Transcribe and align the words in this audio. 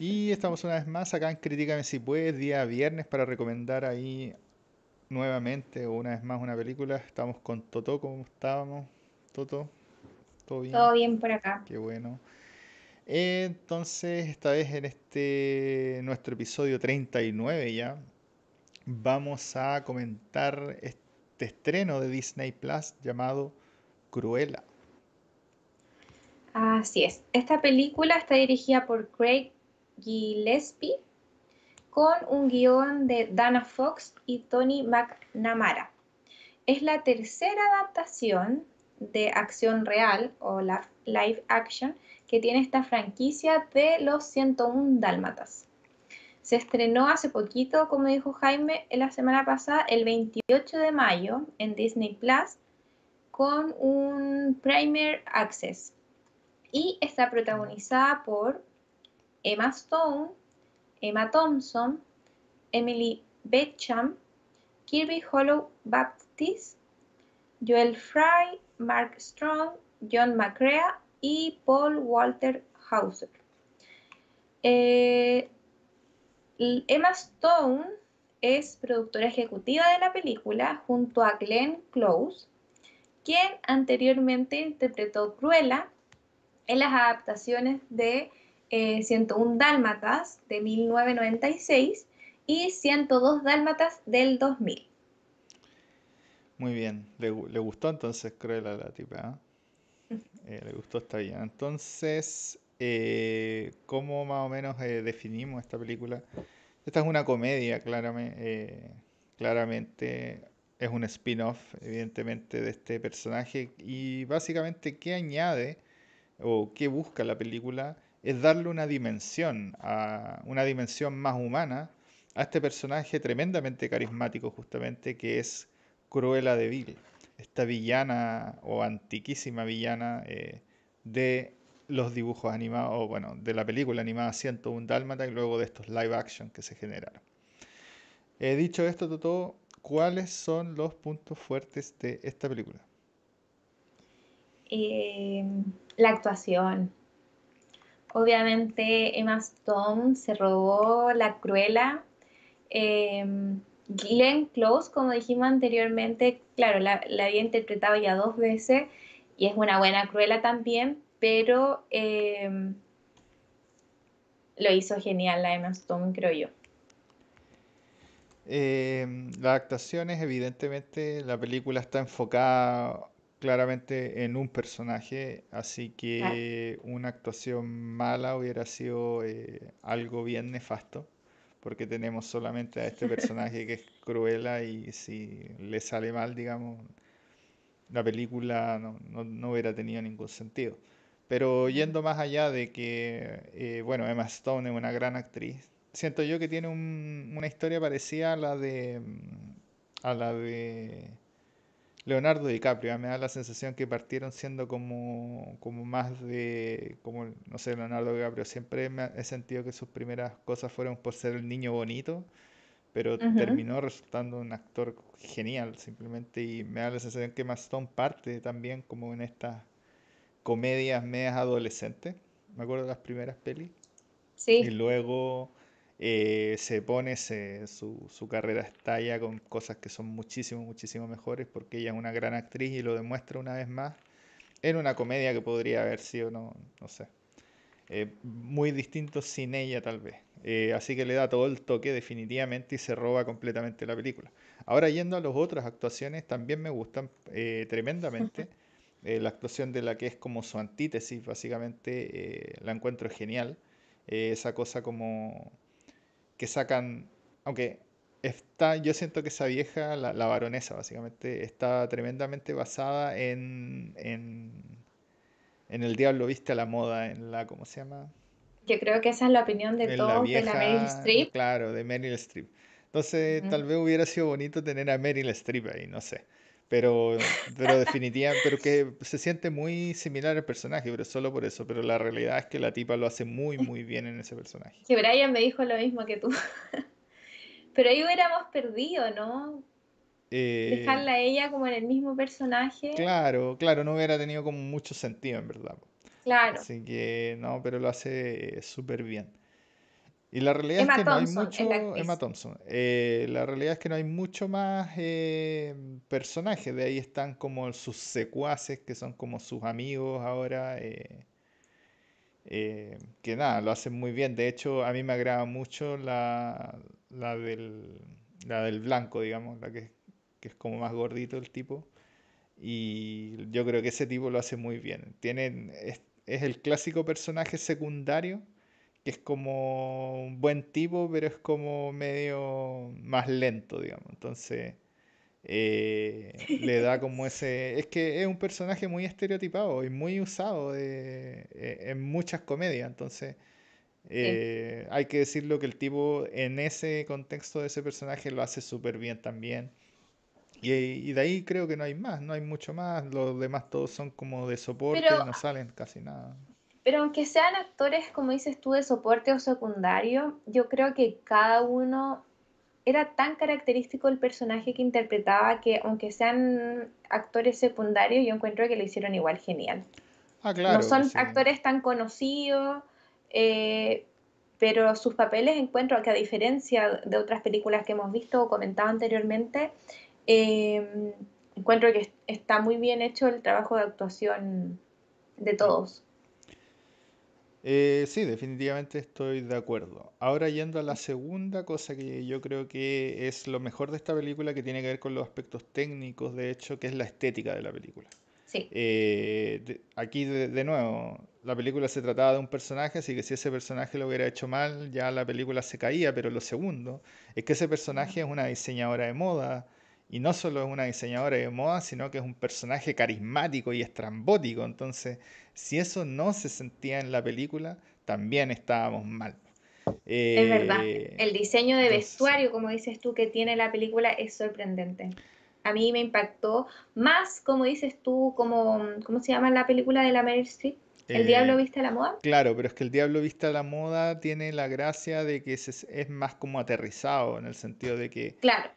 Y 0.00 0.30
estamos 0.30 0.64
una 0.64 0.76
vez 0.76 0.86
más 0.86 1.12
acá 1.12 1.30
en 1.30 1.36
Críticame 1.36 1.84
si 1.84 1.98
puedes, 1.98 2.38
día 2.38 2.64
viernes, 2.64 3.06
para 3.06 3.26
recomendar 3.26 3.84
ahí 3.84 4.34
nuevamente 5.10 5.84
o 5.84 5.92
una 5.92 6.12
vez 6.12 6.24
más 6.24 6.40
una 6.40 6.56
película. 6.56 6.96
Estamos 6.96 7.36
con 7.40 7.60
Toto, 7.60 8.00
¿cómo 8.00 8.24
estábamos? 8.24 8.86
Toto, 9.30 9.68
¿todo 10.46 10.62
bien? 10.62 10.72
Todo 10.72 10.94
bien 10.94 11.20
por 11.20 11.30
acá. 11.30 11.62
Qué 11.66 11.76
bueno. 11.76 12.18
Entonces, 13.04 14.26
esta 14.30 14.52
vez 14.52 14.72
en 14.72 14.86
este 14.86 16.00
nuestro 16.02 16.32
episodio 16.32 16.80
39 16.80 17.74
ya, 17.74 17.98
vamos 18.86 19.54
a 19.54 19.84
comentar 19.84 20.78
este 20.80 21.44
estreno 21.44 22.00
de 22.00 22.08
Disney 22.08 22.52
Plus 22.52 22.94
llamado 23.04 23.52
Cruella. 24.08 24.64
Así 26.54 27.04
es. 27.04 27.22
Esta 27.34 27.60
película 27.60 28.16
está 28.16 28.36
dirigida 28.36 28.86
por 28.86 29.10
Craig 29.10 29.52
Gillespie 30.00 30.96
con 31.90 32.14
un 32.28 32.48
guion 32.48 33.06
de 33.06 33.28
Dana 33.32 33.64
Fox 33.64 34.14
y 34.26 34.40
Tony 34.40 34.82
McNamara. 34.82 35.90
Es 36.66 36.82
la 36.82 37.02
tercera 37.02 37.60
adaptación 37.74 38.64
de 39.00 39.30
acción 39.30 39.86
real 39.86 40.32
o 40.38 40.60
live 40.60 41.44
action 41.48 41.96
que 42.28 42.38
tiene 42.38 42.60
esta 42.60 42.84
franquicia 42.84 43.66
de 43.74 43.98
los 44.00 44.24
101 44.24 45.00
Dálmatas. 45.00 45.66
Se 46.42 46.56
estrenó 46.56 47.08
hace 47.08 47.28
poquito, 47.28 47.88
como 47.88 48.06
dijo 48.06 48.32
Jaime, 48.32 48.86
la 48.90 49.10
semana 49.10 49.44
pasada, 49.44 49.82
el 49.88 50.04
28 50.04 50.78
de 50.78 50.92
mayo 50.92 51.42
en 51.58 51.74
Disney 51.74 52.14
Plus 52.14 52.58
con 53.30 53.74
un 53.78 54.58
Premier 54.62 55.22
Access 55.26 55.92
y 56.72 56.98
está 57.00 57.30
protagonizada 57.30 58.22
por 58.24 58.62
Emma 59.42 59.68
Stone, 59.68 60.30
Emma 61.00 61.30
Thompson, 61.30 62.00
Emily 62.72 63.22
Betcham, 63.44 64.16
Kirby 64.86 65.22
Hollow 65.30 65.70
Baptist, 65.84 66.76
Joel 67.60 67.96
Fry, 67.96 68.58
Mark 68.78 69.20
Strong, 69.20 69.70
John 70.10 70.36
McCrea 70.36 70.98
y 71.20 71.58
Paul 71.64 71.98
Walter 71.98 72.64
Hauser. 72.90 73.30
Eh, 74.62 75.48
Emma 76.58 77.10
Stone 77.10 77.86
es 78.40 78.76
productora 78.76 79.26
ejecutiva 79.26 79.88
de 79.92 79.98
la 79.98 80.12
película 80.12 80.82
junto 80.86 81.22
a 81.22 81.36
Glenn 81.38 81.82
Close, 81.90 82.46
quien 83.24 83.48
anteriormente 83.66 84.60
interpretó 84.60 85.36
Cruella 85.36 85.88
en 86.66 86.78
las 86.78 86.92
adaptaciones 86.92 87.80
de 87.90 88.30
101 88.70 89.54
eh, 89.54 89.56
Dálmatas 89.58 90.40
de 90.48 90.60
1996 90.60 92.06
y 92.46 92.70
102 92.70 93.44
Dálmatas 93.44 94.00
del 94.06 94.38
2000. 94.38 94.86
Muy 96.58 96.74
bien, 96.74 97.06
le, 97.18 97.30
gustó 97.30 97.88
entonces 97.88 98.34
Cruella 98.38 98.76
la 98.76 98.90
tipa. 98.90 99.38
¿eh? 100.10 100.18
Eh, 100.46 100.60
le 100.64 100.72
gustó, 100.72 100.98
está 100.98 101.18
bien. 101.18 101.40
Entonces, 101.40 102.58
¿cómo 103.86 104.24
más 104.24 104.46
o 104.46 104.48
menos 104.48 104.78
definimos 104.78 105.60
esta 105.60 105.78
película? 105.78 106.22
Esta 106.84 107.00
es 107.00 107.06
una 107.06 107.24
comedia, 107.24 107.82
claramente. 107.82 108.90
claramente 109.36 110.50
es 110.80 110.88
un 110.88 111.04
spin-off, 111.04 111.58
evidentemente, 111.82 112.60
de 112.60 112.70
este 112.70 112.98
personaje. 113.00 113.70
Y 113.78 114.24
básicamente, 114.24 114.96
¿qué 114.96 115.14
añade 115.14 115.78
o 116.38 116.72
qué 116.74 116.88
busca 116.88 117.22
la 117.22 117.36
película? 117.36 117.96
Es 118.22 118.40
darle 118.42 118.68
una 118.68 118.86
dimensión, 118.86 119.76
una 120.44 120.64
dimensión 120.64 121.16
más 121.16 121.34
humana 121.34 121.90
a 122.34 122.42
este 122.42 122.60
personaje 122.60 123.18
tremendamente 123.20 123.88
carismático 123.88 124.50
justamente 124.50 125.16
que 125.16 125.38
es 125.38 125.68
Cruella 126.08 126.56
de 126.56 126.68
Vil, 126.68 126.96
esta 127.38 127.64
villana 127.64 128.58
o 128.62 128.82
antiquísima 128.82 129.64
villana 129.64 130.22
eh, 130.26 130.60
de 131.04 131.54
los 131.88 132.14
dibujos 132.14 132.52
animados, 132.52 132.92
o 132.94 133.08
bueno, 133.08 133.34
de 133.36 133.54
la 133.54 133.64
película 133.64 134.00
animada 134.00 134.32
101 134.32 134.86
Dálmata 134.86 135.26
y 135.26 135.30
luego 135.30 135.58
de 135.58 135.64
estos 135.64 135.88
live 135.88 136.14
action 136.14 136.50
que 136.50 136.62
se 136.62 136.74
generaron. 136.74 137.20
He 138.38 138.56
dicho 138.56 138.86
esto, 138.86 139.08
Toto, 139.08 139.56
¿cuáles 139.82 140.30
son 140.30 140.76
los 140.76 140.94
puntos 140.94 141.38
fuertes 141.38 141.94
de 141.98 142.20
esta 142.22 142.48
película? 142.48 142.80
Eh, 144.70 145.44
la 145.96 146.10
actuación. 146.10 146.92
Obviamente 148.12 149.18
Emma 149.18 149.38
Stone 149.38 150.16
se 150.16 150.34
robó 150.34 151.12
la 151.12 151.38
cruela. 151.38 152.02
Em, 152.70 153.60
Glenn 153.88 154.46
Close, 154.46 154.90
como 154.92 155.10
dijimos 155.10 155.48
anteriormente, 155.48 156.42
claro, 156.56 156.78
la, 156.78 156.94
había 156.94 157.40
interpretado 157.40 157.96
ya 157.96 158.14
dos 158.14 158.36
veces 158.36 158.84
y 159.36 159.46
es 159.46 159.56
una 159.56 159.78
buena 159.78 160.08
cruela 160.08 160.42
también, 160.42 161.02
pero 161.18 161.84
em, 161.90 162.74
lo 164.56 164.72
hizo 164.72 165.00
genial 165.00 165.42
la 165.42 165.54
Emma 165.54 165.68
Stone, 165.68 166.12
creo 166.12 166.32
yo. 166.32 166.48
Eh, 168.46 169.06
las 169.40 169.56
actuaciones, 169.56 170.20
evidentemente, 170.20 171.22
la 171.24 171.38
película 171.38 171.80
está 171.80 172.00
enfocada 172.00 173.10
claramente 173.40 174.24
en 174.24 174.36
un 174.36 174.48
personaje, 174.48 175.44
así 175.50 175.90
que 175.90 176.78
una 176.84 177.08
actuación 177.08 177.66
mala 177.68 178.36
hubiera 178.36 178.66
sido 178.66 179.24
eh, 179.24 179.72
algo 179.82 180.22
bien 180.24 180.50
nefasto, 180.52 181.08
porque 181.60 181.86
tenemos 181.86 182.26
solamente 182.26 182.80
a 182.80 182.86
este 182.86 183.08
personaje 183.08 183.66
que 183.66 183.74
es 183.74 183.84
Cruella 184.04 184.62
y 184.62 184.92
si 184.92 185.44
le 185.58 185.80
sale 185.80 186.12
mal, 186.12 186.34
digamos, 186.34 186.78
la 187.90 188.04
película 188.04 188.78
no, 188.78 189.50
hubiera 189.50 189.74
tenido 189.74 190.02
ningún 190.02 190.28
sentido. 190.28 190.78
Pero 191.28 191.68
yendo 191.70 192.02
más 192.02 192.18
allá 192.18 192.50
de 192.50 192.72
que, 192.72 193.50
eh, 193.54 193.82
bueno, 193.84 194.08
Emma 194.08 194.24
Stone 194.24 194.68
es 194.70 194.76
una 194.76 194.92
gran 194.92 195.16
actriz, 195.16 195.68
siento 195.92 196.22
yo 196.22 196.38
que 196.38 196.48
tiene 196.48 196.68
una 196.68 197.46
historia 197.46 197.80
parecida 197.80 198.34
a 198.34 198.36
la 198.36 198.56
de... 198.56 199.00
a 200.02 200.14
la 200.14 200.32
de 200.34 201.10
Leonardo 202.04 202.46
DiCaprio, 202.46 202.98
me 202.98 203.08
da 203.08 203.18
la 203.18 203.28
sensación 203.28 203.74
que 203.74 203.86
partieron 203.86 204.32
siendo 204.32 204.68
como, 204.68 205.56
como 205.60 205.84
más 205.84 206.20
de, 206.22 206.98
como, 207.02 207.26
no 207.46 207.58
sé, 207.58 207.76
Leonardo 207.76 208.14
DiCaprio, 208.14 208.44
siempre 208.44 208.88
me 208.88 209.10
he 209.16 209.24
sentido 209.24 209.64
que 209.64 209.72
sus 209.72 209.88
primeras 209.88 210.32
cosas 210.44 210.72
fueron 210.72 210.96
por 210.96 211.14
ser 211.14 211.36
el 211.36 211.46
niño 211.46 211.72
bonito, 211.72 212.24
pero 212.92 213.18
terminó 213.18 213.80
resultando 213.80 214.40
un 214.40 214.52
actor 214.52 214.96
genial 215.18 215.76
simplemente 215.76 216.42
y 216.42 216.64
me 216.64 216.80
da 216.80 216.90
la 216.90 216.98
sensación 216.98 217.32
que 217.32 217.44
Maston 217.44 217.86
parte 217.86 218.40
también 218.40 218.82
como 218.82 219.12
en 219.12 219.20
estas 219.20 219.62
comedias 220.42 221.04
medias 221.04 221.36
adolescentes, 221.36 222.16
me 222.56 222.64
acuerdo 222.64 222.84
de 222.84 222.88
las 222.88 222.98
primeras 222.98 223.36
pelis. 223.36 223.70
Sí. 224.34 224.62
Y 224.62 224.70
luego 224.70 225.52
eh, 226.02 226.56
se 226.56 226.80
pone, 226.80 227.14
su, 227.18 228.06
su, 228.08 228.26
carrera 228.26 228.62
estalla 228.62 229.20
con 229.20 229.36
cosas 229.36 229.76
que 229.76 229.90
son 229.90 230.06
muchísimo, 230.06 230.62
muchísimo 230.62 231.06
mejores 231.06 231.46
porque 231.46 231.76
ella 231.76 231.90
es 231.90 231.96
una 231.96 232.10
gran 232.10 232.32
actriz 232.32 232.70
y 232.70 232.80
lo 232.82 232.94
demuestra 232.94 233.38
una 233.38 233.54
vez 233.54 233.68
más 233.68 233.96
en 234.62 234.76
una 234.76 234.94
comedia 234.94 235.34
que 235.34 235.42
podría 235.42 235.82
haber 235.82 235.98
sido, 236.00 236.30
no, 236.30 236.56
no 236.80 236.88
sé, 236.88 237.06
eh, 237.90 238.14
muy 238.22 238.72
distinto 238.72 239.20
sin 239.20 239.54
ella 239.54 239.82
tal 239.82 240.00
vez. 240.00 240.16
Eh, 240.42 240.72
así 240.72 240.96
que 240.96 241.04
le 241.04 241.12
da 241.12 241.28
todo 241.28 241.44
el 241.44 241.60
toque 241.60 241.92
definitivamente 241.92 242.76
y 242.76 242.78
se 242.78 242.94
roba 242.94 243.26
completamente 243.26 243.84
la 243.84 243.94
película. 243.94 244.32
Ahora 244.64 244.88
yendo 244.88 245.18
a 245.18 245.20
las 245.20 245.32
otras 245.34 245.66
actuaciones, 245.66 246.26
también 246.26 246.62
me 246.62 246.70
gustan 246.70 247.10
tremendamente. 247.68 248.48
la 249.02 249.28
actuación 249.28 249.72
de 249.72 249.82
la 249.82 249.98
que 249.98 250.06
es 250.06 250.16
como 250.16 250.42
su 250.42 250.58
antítesis, 250.58 251.24
básicamente, 251.24 252.56
la 252.62 252.72
encuentro 252.72 253.10
genial. 253.10 253.58
esa 254.06 254.54
cosa 254.54 254.82
como 254.82 255.52
que 256.40 256.46
sacan, 256.46 257.06
aunque 257.44 257.80
está, 258.22 258.76
yo 258.76 258.94
siento 258.94 259.22
que 259.22 259.28
esa 259.28 259.44
vieja, 259.44 259.94
la, 259.94 260.14
la 260.14 260.24
baronesa 260.24 260.74
básicamente, 260.74 261.44
está 261.44 261.86
tremendamente 261.90 262.54
basada 262.54 263.18
en, 263.18 263.92
en, 263.98 264.50
en, 265.68 265.82
El 265.82 265.96
Diablo 265.96 266.24
Viste 266.24 266.52
a 266.52 266.54
la 266.54 266.64
Moda, 266.64 267.10
en 267.10 267.30
la, 267.30 267.46
¿cómo 267.46 267.66
se 267.66 267.80
llama? 267.80 268.10
Yo 268.66 268.80
creo 268.80 269.02
que 269.02 269.10
esa 269.10 269.26
es 269.26 269.32
la 269.32 269.42
opinión 269.42 269.76
de 269.76 269.98
todos, 269.98 270.26
de 270.26 270.40
la 270.40 270.54
Meryl 270.54 270.86
Streep. 270.86 271.30
Claro, 271.32 271.74
de 271.74 271.84
Meryl 271.84 272.14
Streep. 272.14 272.48
Entonces, 272.86 273.42
tal 273.50 273.64
vez 273.64 273.76
hubiera 273.76 274.06
sido 274.06 274.28
bonito 274.28 274.64
tener 274.64 274.90
a 274.90 274.96
Meryl 274.96 275.28
Streep 275.28 275.66
ahí, 275.66 275.86
no 275.88 276.00
sé. 276.00 276.24
Pero, 276.70 277.18
pero 277.58 277.78
definitivamente, 277.80 278.40
pero 278.44 278.56
que 278.56 278.92
se 279.00 279.18
siente 279.18 279.50
muy 279.50 279.92
similar 279.94 280.36
al 280.36 280.44
personaje, 280.44 280.88
pero 280.88 281.04
solo 281.04 281.32
por 281.32 281.44
eso. 281.44 281.66
Pero 281.66 281.82
la 281.82 281.98
realidad 281.98 282.38
es 282.38 282.46
que 282.46 282.60
la 282.60 282.72
tipa 282.72 282.96
lo 282.96 283.06
hace 283.06 283.24
muy, 283.24 283.58
muy 283.58 283.82
bien 283.82 284.06
en 284.06 284.20
ese 284.20 284.36
personaje. 284.36 284.80
Que 284.86 284.96
Brian 284.96 285.32
me 285.32 285.40
dijo 285.40 285.64
lo 285.64 285.76
mismo 285.76 286.06
que 286.06 286.16
tú. 286.16 286.30
pero 287.74 287.90
ahí 287.90 288.04
hubiéramos 288.04 288.44
perdido, 288.52 289.10
¿no? 289.10 289.64
Eh, 290.30 290.76
Dejarla 290.78 291.14
a 291.14 291.18
ella 291.18 291.50
como 291.50 291.66
en 291.66 291.72
el 291.72 291.86
mismo 291.86 292.14
personaje. 292.14 292.92
Claro, 292.94 293.56
claro, 293.58 293.82
no 293.82 293.96
hubiera 293.96 294.16
tenido 294.16 294.44
como 294.44 294.58
mucho 294.58 294.94
sentido, 294.94 295.40
en 295.40 295.48
verdad. 295.48 295.76
Claro. 296.22 296.60
Así 296.60 296.84
que, 296.84 297.36
no, 297.40 297.60
pero 297.64 297.80
lo 297.80 297.88
hace 297.88 298.62
súper 298.62 299.02
bien. 299.02 299.26
Y 300.32 300.40
la 300.40 300.52
realidad 300.52 300.82
Emma 300.82 300.92
es 300.92 300.98
que 300.98 301.04
no 301.04 301.14
hay 301.14 301.26
mucho, 301.26 301.64
la 301.68 301.98
Emma. 301.98 302.16
Thompson, 302.16 302.58
eh, 302.66 303.26
la 303.30 303.46
realidad 303.46 303.72
es 303.72 303.78
que 303.80 303.88
no 303.88 303.96
hay 303.96 304.04
mucho 304.04 304.46
más 304.46 304.90
eh, 304.96 305.74
personajes, 306.08 306.74
de 306.74 306.84
ahí 306.84 306.98
están 306.98 307.34
como 307.34 307.72
sus 307.72 307.96
secuaces, 307.96 308.78
que 308.80 308.94
son 308.94 309.12
como 309.12 309.40
sus 309.40 309.64
amigos 309.64 310.20
ahora, 310.22 310.78
eh, 310.78 311.26
que 313.22 313.36
nada, 313.36 313.60
lo 313.60 313.70
hacen 313.72 313.92
muy 313.92 314.12
bien. 314.12 314.36
De 314.36 314.48
hecho, 314.48 314.84
a 314.84 314.92
mí 314.92 315.02
me 315.02 315.12
agrada 315.12 315.44
mucho 315.44 315.96
la, 315.96 316.78
la 317.10 317.36
del, 317.36 317.98
la 318.46 318.62
del 318.62 318.80
blanco, 318.80 319.20
digamos, 319.22 319.60
la 319.60 319.70
que, 319.70 319.90
que 320.40 320.48
es 320.48 320.54
como 320.54 320.78
más 320.78 320.92
gordito 320.92 321.36
el 321.38 321.50
tipo. 321.50 321.86
Y 322.56 323.50
yo 323.50 323.64
creo 323.64 323.82
que 323.82 323.88
ese 323.88 324.06
tipo 324.06 324.30
lo 324.30 324.38
hace 324.38 324.56
muy 324.56 324.78
bien. 324.78 325.14
Tienen, 325.20 325.72
es, 325.82 326.02
es 326.26 326.42
el 326.42 326.60
clásico 326.60 327.04
personaje 327.04 327.58
secundario, 327.58 328.42
que 329.04 329.10
es 329.10 329.18
como 329.18 330.22
un 330.24 330.40
buen 330.40 330.62
tipo, 330.72 331.10
pero 331.10 331.26
es 331.26 331.36
como 331.36 331.92
medio 331.92 332.90
más 333.02 333.28
lento, 333.28 333.80
digamos. 333.80 334.06
Entonces, 334.10 334.74
eh, 335.44 336.48
le 336.58 336.80
da 336.80 337.00
como 337.00 337.26
ese... 337.26 337.78
Es 337.78 337.86
que 337.86 338.22
es 338.22 338.26
un 338.28 338.38
personaje 338.38 338.88
muy 338.88 339.04
estereotipado 339.06 339.84
y 339.84 339.90
muy 339.90 340.20
usado 340.20 340.72
de- 340.72 341.48
eh, 341.52 341.78
en 341.90 342.02
muchas 342.02 342.42
comedias. 342.42 342.88
Entonces, 342.88 343.36
Sí. 344.20 344.46
eh, 344.48 344.86
hay 344.90 345.06
que 345.06 345.18
decirlo 345.20 345.58
que 345.58 345.66
el 345.66 345.76
tipo 345.76 346.26
en 346.32 346.58
ese 346.58 347.04
contexto 347.08 347.60
de 347.60 347.68
ese 347.68 347.82
personaje 347.82 348.30
lo 348.30 348.42
hace 348.42 348.60
súper 348.60 348.98
bien 348.98 349.20
también. 349.22 349.72
Y, 350.62 350.72
y 350.72 351.12
de 351.12 351.20
ahí 351.20 351.44
creo 351.44 351.66
que 351.68 351.76
no 351.76 351.84
hay 351.84 351.94
más, 351.94 352.20
no 352.22 352.32
hay 352.34 352.40
mucho 352.40 352.74
más. 352.74 353.04
Los 353.14 353.38
demás 353.40 353.70
todos 353.70 353.90
son 353.92 354.10
como 354.10 354.48
de 354.48 354.56
Pero, 354.90 355.08
soporte 355.08 355.18
y 355.18 355.22
no 355.22 355.34
salen 355.34 355.68
casi 355.70 356.00
nada. 356.00 356.36
Pero 356.90 357.04
aunque 357.04 357.24
sean 357.24 357.54
actores, 357.54 358.08
como 358.10 358.32
dices 358.32 358.60
tú, 358.60 358.72
de 358.72 358.82
soporte 358.82 359.32
o 359.32 359.38
secundario, 359.38 360.40
yo 360.46 360.68
creo 360.68 360.92
que 360.92 361.20
cada 361.22 361.62
uno 361.62 362.24
era 362.84 363.14
tan 363.14 363.36
característico 363.36 364.08
el 364.08 364.18
personaje 364.18 364.74
que 364.74 364.82
interpretaba 364.82 365.60
que 365.60 365.80
aunque 365.84 366.10
sean 366.10 366.88
actores 367.08 367.60
secundarios, 367.60 368.26
yo 368.26 368.34
encuentro 368.34 368.66
que 368.66 368.74
lo 368.74 368.82
hicieron 368.82 369.14
igual 369.14 369.38
genial. 369.38 369.84
Ah, 370.42 370.48
No 370.48 370.54
claro, 370.54 370.82
son 370.82 371.04
sí. 371.04 371.16
actores 371.16 371.62
tan 371.62 371.80
conocidos, 371.80 372.82
eh, 373.30 374.04
pero 374.58 374.96
sus 374.96 375.14
papeles 375.14 375.58
encuentro 375.58 376.02
que 376.02 376.10
a 376.10 376.14
diferencia 376.14 377.02
de 377.04 377.16
otras 377.18 377.40
películas 377.42 377.86
que 377.86 377.92
hemos 377.92 378.10
visto 378.10 378.42
o 378.42 378.48
comentado 378.48 378.88
anteriormente, 378.88 379.70
eh, 380.26 381.14
encuentro 381.54 381.92
que 381.92 382.10
está 382.26 382.60
muy 382.60 382.78
bien 382.78 383.00
hecho 383.00 383.28
el 383.28 383.42
trabajo 383.42 383.76
de 383.76 383.82
actuación 383.82 384.80
de 385.36 385.54
todos. 385.54 386.02
Eh, 387.62 388.06
sí, 388.08 388.24
definitivamente 388.24 388.98
estoy 388.98 389.42
de 389.42 389.54
acuerdo. 389.56 390.14
Ahora 390.18 390.48
yendo 390.48 390.78
a 390.80 390.82
la 390.82 390.96
segunda 390.96 391.64
cosa 391.66 391.94
que 391.94 392.24
yo 392.26 392.40
creo 392.40 392.68
que 392.68 393.28
es 393.28 393.46
lo 393.48 393.60
mejor 393.60 393.90
de 393.90 393.98
esta 393.98 394.14
película, 394.14 394.54
que 394.54 394.62
tiene 394.62 394.80
que 394.80 394.88
ver 394.88 394.98
con 394.98 395.14
los 395.14 395.24
aspectos 395.24 395.64
técnicos, 395.72 396.34
de 396.34 396.50
hecho, 396.50 396.78
que 396.78 396.86
es 396.86 396.94
la 396.94 397.04
estética 397.04 397.54
de 397.54 397.62
la 397.62 397.72
película. 397.72 398.08
Sí, 398.44 398.68
Eh, 398.70 399.62
de- 399.64 399.82
aquí 399.96 400.24
de, 400.26 400.48
de 400.48 400.64
nuevo, 400.64 401.28
la 401.44 401.56
película 401.56 401.88
se 401.88 402.02
trataba 402.02 402.32
de 402.34 402.38
un 402.40 402.48
personaje, 402.48 403.00
así 403.00 403.14
que 403.16 403.22
si 403.24 403.34
ese 403.34 403.50
personaje 403.50 403.98
lo 403.98 404.08
hubiera 404.08 404.26
hecho 404.26 404.48
mal, 404.48 404.90
ya 404.92 405.10
la 405.10 405.26
película 405.26 405.62
se 405.62 405.78
caía, 405.78 406.14
pero 406.14 406.30
lo 406.30 406.40
segundo 406.40 407.02
es 407.34 407.44
que 407.44 407.54
ese 407.54 407.68
personaje 407.68 408.20
es 408.20 408.26
una 408.26 408.46
diseñadora 408.46 409.06
de 409.06 409.14
moda, 409.14 409.68
y 410.10 410.20
no 410.20 410.32
solo 410.32 410.62
es 410.62 410.68
una 410.68 410.84
diseñadora 410.84 411.36
de 411.36 411.48
moda, 411.50 411.80
sino 411.80 412.10
que 412.10 412.18
es 412.18 412.24
un 412.24 412.34
personaje 412.34 412.94
carismático 412.94 413.72
y 413.72 413.80
estrambótico, 413.82 414.64
entonces 414.64 415.18
si 415.54 415.78
eso 415.78 416.04
no 416.04 416.32
se 416.32 416.48
sentía 416.48 417.00
en 417.00 417.12
la 417.12 417.22
película, 417.22 417.78
también 418.04 418.50
estábamos 418.50 419.04
mal. 419.06 419.36
es 419.86 420.48
verdad. 420.48 420.80
Eh, 420.84 421.16
El 421.18 421.32
diseño 421.32 421.76
de 421.76 421.84
entonces, 421.86 422.10
vestuario, 422.12 422.50
como 422.50 422.68
dices 422.70 423.00
tú, 423.00 423.14
que 423.14 423.26
tiene 423.26 423.56
la 423.56 423.70
película 423.70 424.10
es 424.10 424.34
sorprendente. 424.34 425.10
A 425.62 425.72
mí 425.72 425.92
me 425.92 426.00
impactó 426.00 426.66
más, 426.94 427.40
como 427.40 427.64
dices 427.64 427.94
tú, 428.02 428.32
como, 428.36 428.82
¿cómo 429.04 429.20
se 429.20 429.32
llama 429.32 429.50
la 429.50 429.66
película 429.66 430.02
de 430.02 430.12
la 430.12 430.22
Meryl 430.22 430.46
Streep? 430.46 430.76
¿El 431.08 431.26
diablo 431.26 431.54
Eh, 431.54 431.56
viste 431.56 431.80
a 431.80 431.82
la 431.82 431.90
moda? 431.90 432.18
Claro, 432.22 432.54
pero 432.56 432.68
es 432.68 432.74
que 432.74 432.84
el 432.84 432.90
Diablo 432.90 433.20
Vista 433.20 433.48
a 433.48 433.52
la 433.52 433.62
Moda 433.62 434.20
tiene 434.20 434.52
la 434.52 434.68
gracia 434.68 435.24
de 435.24 435.42
que 435.42 435.56
se- 435.56 435.86
es 436.00 436.08
más 436.08 436.34
como 436.36 436.58
aterrizado, 436.60 437.38
en 437.38 437.46
el 437.46 437.54
sentido 437.54 437.96
de 437.96 438.10
que, 438.10 438.36
Claro, 438.36 438.70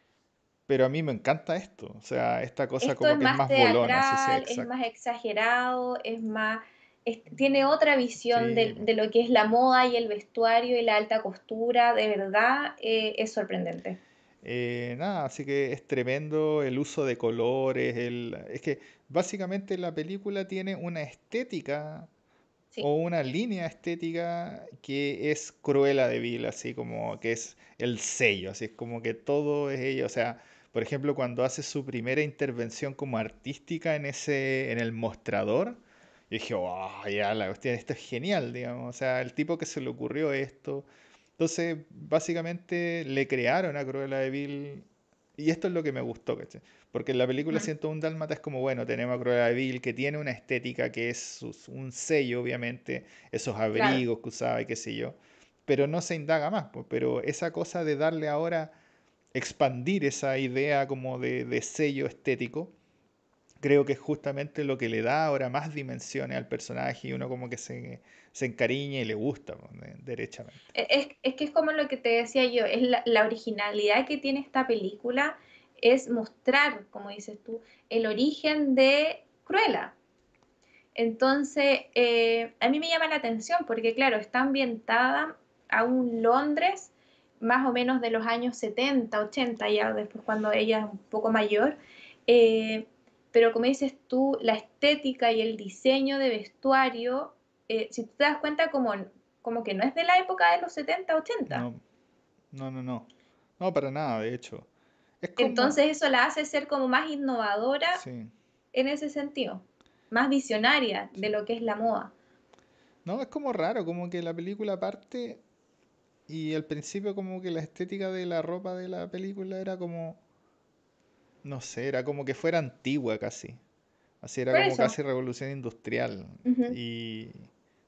pero 0.66 0.84
a 0.86 0.88
mí 0.88 1.02
me 1.02 1.12
encanta 1.12 1.56
esto, 1.56 1.86
o 1.98 2.02
sea, 2.02 2.42
esta 2.42 2.68
cosa 2.68 2.94
esto 2.94 2.96
como 2.96 3.18
es 3.18 3.18
que 3.18 3.24
es 3.26 3.32
más 3.32 3.54
bolona, 3.54 4.02
teatral, 4.04 4.44
es 4.48 4.62
más 4.62 4.84
exagerado, 4.86 5.98
es 6.04 6.22
más, 6.22 6.64
es- 7.04 7.22
tiene 7.36 7.64
otra 7.64 7.96
visión 7.96 8.54
Sí, 8.54 8.54
de, 8.54 8.74
de 8.74 8.94
lo 8.94 9.10
que 9.10 9.22
es 9.22 9.28
la 9.30 9.44
moda 9.46 9.86
y 9.86 9.96
el 9.96 10.06
vestuario 10.08 10.78
y 10.78 10.82
la 10.82 10.96
alta 10.96 11.20
costura, 11.22 11.94
de 11.94 12.08
verdad, 12.08 12.74
eh, 12.80 13.14
es 13.18 13.32
sorprendente. 13.32 13.98
eh, 14.42 14.94
nada, 14.98 15.24
así 15.26 15.44
que 15.44 15.72
es 15.72 15.86
tremendo 15.86 16.62
el 16.62 16.78
uso 16.78 17.04
de 17.04 17.16
colores, 17.16 17.96
el, 17.96 18.36
es 18.50 18.60
que 18.60 18.80
básicamente 19.08 19.78
la 19.78 19.94
película 19.94 20.46
tiene 20.48 20.76
una 20.76 21.02
estética 21.02 22.08
Sí, 22.70 22.84
o 22.84 22.96
una 22.96 23.22
línea 23.22 23.66
estética 23.66 24.66
que 24.82 25.30
es 25.32 25.52
Cruella 25.52 26.08
de 26.08 26.20
Vil, 26.20 26.46
así 26.46 26.74
como 26.74 27.20
que 27.20 27.32
es 27.32 27.56
el 27.78 27.98
sello, 28.00 28.52
así 28.52 28.66
es 28.66 28.72
como 28.72 29.02
que 29.02 29.14
todo 29.14 29.70
es 29.70 29.80
ella, 29.80 30.06
o 30.06 30.08
sea, 30.10 30.42
por 30.74 30.82
ejemplo, 30.84 31.16
cuando 31.16 31.44
hace 31.44 31.62
su 31.64 31.86
primera 31.86 32.22
intervención 32.22 32.94
como 32.94 33.18
artística 33.18 33.96
en 33.96 34.06
ese, 34.06 34.72
en 34.72 34.80
el 34.80 34.92
mostrador, 34.92 35.70
yo 36.30 36.38
dije, 36.38 36.54
wow, 36.54 37.06
ya 37.10 37.34
la 37.34 37.46
cuestión, 37.46 37.74
esto 37.76 37.94
es 37.94 38.00
genial, 38.00 38.52
digamos, 38.52 38.94
o 38.94 38.98
sea, 38.98 39.22
el 39.22 39.34
tipo 39.34 39.58
que 39.58 39.66
se 39.66 39.80
le 39.80 39.88
ocurrió 39.90 40.32
esto, 40.34 40.84
entonces, 41.32 41.78
básicamente 41.90 43.04
le 43.06 43.26
crearon 43.28 43.76
a 43.76 43.84
Cruella 43.86 44.18
de 44.18 44.30
Vil, 44.30 44.84
y 45.36 45.50
esto 45.50 45.68
es 45.68 45.74
lo 45.74 45.82
que 45.82 45.92
me 45.92 46.00
gustó. 46.00 46.38
Porque 46.92 47.12
en 47.12 47.18
la 47.18 47.26
película 47.26 47.58
ujú, 47.58 47.60
101 47.60 48.00
Dálmata 48.00 48.34
es 48.34 48.40
como, 48.40 48.60
bueno, 48.60 48.86
tenemos 48.86 49.16
a 49.16 49.20
Cruella 49.20 49.46
de 49.48 49.54
Vil, 49.54 49.80
que 49.80 49.92
tiene 49.92 50.18
una 50.18 50.30
estética 50.30 50.92
que 50.92 51.10
es 51.10 51.40
un 51.68 51.92
sello, 51.92 52.42
obviamente, 52.42 53.04
esos 53.32 53.56
claro. 53.72 54.04
abrigos 54.04 54.20
que 54.22 54.28
usaba 54.28 54.62
y 54.62 54.66
qué 54.66 54.76
sé 54.76 54.94
yo, 54.96 55.14
pero 55.64 55.86
no 55.86 56.00
se 56.02 56.14
indaga 56.14 56.50
más, 56.50 56.66
pero 56.88 57.22
esa 57.22 57.52
cosa 57.52 57.84
de 57.84 57.96
darle 57.96 58.28
ahora, 58.28 58.72
expandir 59.34 60.04
esa 60.04 60.38
idea 60.38 60.86
como 60.88 61.18
de, 61.18 61.44
de 61.44 61.62
sello 61.62 62.06
estético, 62.06 62.72
creo 63.60 63.84
que 63.84 63.94
es 63.94 63.98
justamente 64.00 64.64
lo 64.64 64.78
que 64.78 64.88
le 64.88 65.02
da 65.02 65.26
ahora 65.26 65.48
más 65.48 65.74
dimensiones 65.74 66.36
al 66.38 66.48
personaje 66.48 67.08
y 67.08 67.12
uno 67.14 67.28
como 67.28 67.48
que 67.50 67.58
se, 67.58 68.00
se 68.32 68.46
encariña 68.46 69.00
y 69.00 69.04
le 69.04 69.14
gusta, 69.14 69.56
de- 69.72 69.96
derechamente. 70.04 70.60
E- 70.74 70.86
Es, 70.90 71.08
es 71.22 71.34
que 71.34 71.44
es 71.44 71.50
como 71.50 71.72
lo 71.72 71.88
que 71.88 71.96
te 71.96 72.10
decía 72.10 72.44
yo, 72.46 72.64
es 72.66 72.82
la, 72.82 73.02
la 73.06 73.24
originalidad 73.26 74.06
que 74.06 74.18
tiene 74.18 74.40
esta 74.40 74.66
película 74.66 75.38
es 75.82 76.08
mostrar, 76.08 76.86
como 76.90 77.10
dices 77.10 77.38
tú, 77.44 77.60
el 77.90 78.06
origen 78.06 78.74
de 78.74 79.22
Cruella. 79.44 79.94
Entonces, 80.94 81.80
eh, 81.94 82.54
a 82.60 82.68
mí 82.68 82.78
me 82.78 82.88
llama 82.88 83.08
la 83.08 83.16
atención 83.16 83.64
porque, 83.66 83.94
claro, 83.94 84.16
está 84.16 84.40
ambientada 84.40 85.36
a 85.68 85.84
un 85.84 86.22
Londres 86.22 86.92
más 87.44 87.66
o 87.66 87.72
menos 87.72 88.00
de 88.00 88.10
los 88.10 88.26
años 88.26 88.56
70, 88.56 89.20
80, 89.20 89.70
ya 89.70 89.92
después 89.92 90.24
cuando 90.24 90.50
ella 90.50 90.80
es 90.80 90.84
un 90.84 90.98
poco 90.98 91.30
mayor. 91.30 91.76
Eh, 92.26 92.86
pero 93.30 93.52
como 93.52 93.66
dices 93.66 93.94
tú, 94.08 94.38
la 94.40 94.54
estética 94.54 95.30
y 95.30 95.40
el 95.42 95.56
diseño 95.56 96.18
de 96.18 96.30
vestuario, 96.30 97.34
eh, 97.68 97.88
si 97.90 98.04
tú 98.04 98.12
te 98.16 98.24
das 98.24 98.38
cuenta, 98.38 98.70
como, 98.70 98.92
como 99.42 99.62
que 99.62 99.74
no 99.74 99.84
es 99.84 99.94
de 99.94 100.04
la 100.04 100.18
época 100.18 100.52
de 100.52 100.62
los 100.62 100.72
70, 100.72 101.16
80. 101.16 101.58
No, 101.58 101.74
no, 102.52 102.70
no, 102.70 102.82
no. 102.82 103.06
No, 103.60 103.72
para 103.72 103.90
nada, 103.90 104.20
de 104.20 104.34
hecho. 104.34 104.66
Es 105.20 105.30
como, 105.30 105.48
Entonces 105.48 105.86
eso 105.96 106.08
la 106.08 106.24
hace 106.24 106.44
ser 106.44 106.66
como 106.66 106.88
más 106.88 107.10
innovadora 107.10 107.98
sí, 107.98 108.26
en 108.72 108.88
ese 108.88 109.08
sentido, 109.08 109.62
más 110.10 110.28
visionaria 110.28 111.10
de 111.14 111.28
lo 111.28 111.44
que 111.44 111.54
es 111.54 111.62
la 111.62 111.76
moda. 111.76 112.12
No, 113.04 113.20
es 113.20 113.28
como 113.28 113.52
raro, 113.52 113.84
como 113.84 114.08
que 114.08 114.22
la 114.22 114.34
película 114.34 114.78
parte 114.78 115.40
y 116.28 116.54
al 116.54 116.64
principio 116.64 117.14
como 117.14 117.40
que 117.42 117.50
la 117.50 117.60
estética 117.60 118.10
de 118.10 118.26
la 118.26 118.42
ropa 118.42 118.74
de 118.74 118.88
la 118.88 119.10
película 119.10 119.58
era 119.60 119.76
como, 119.76 120.18
no 121.42 121.60
sé, 121.60 121.88
era 121.88 122.04
como 122.04 122.24
que 122.24 122.34
fuera 122.34 122.58
antigua 122.58 123.18
casi. 123.18 123.56
Así 124.20 124.40
era 124.40 124.52
Por 124.52 124.62
como 124.62 124.72
eso. 124.72 124.82
casi 124.82 125.02
revolución 125.02 125.50
industrial. 125.50 126.26
Y 126.74 127.28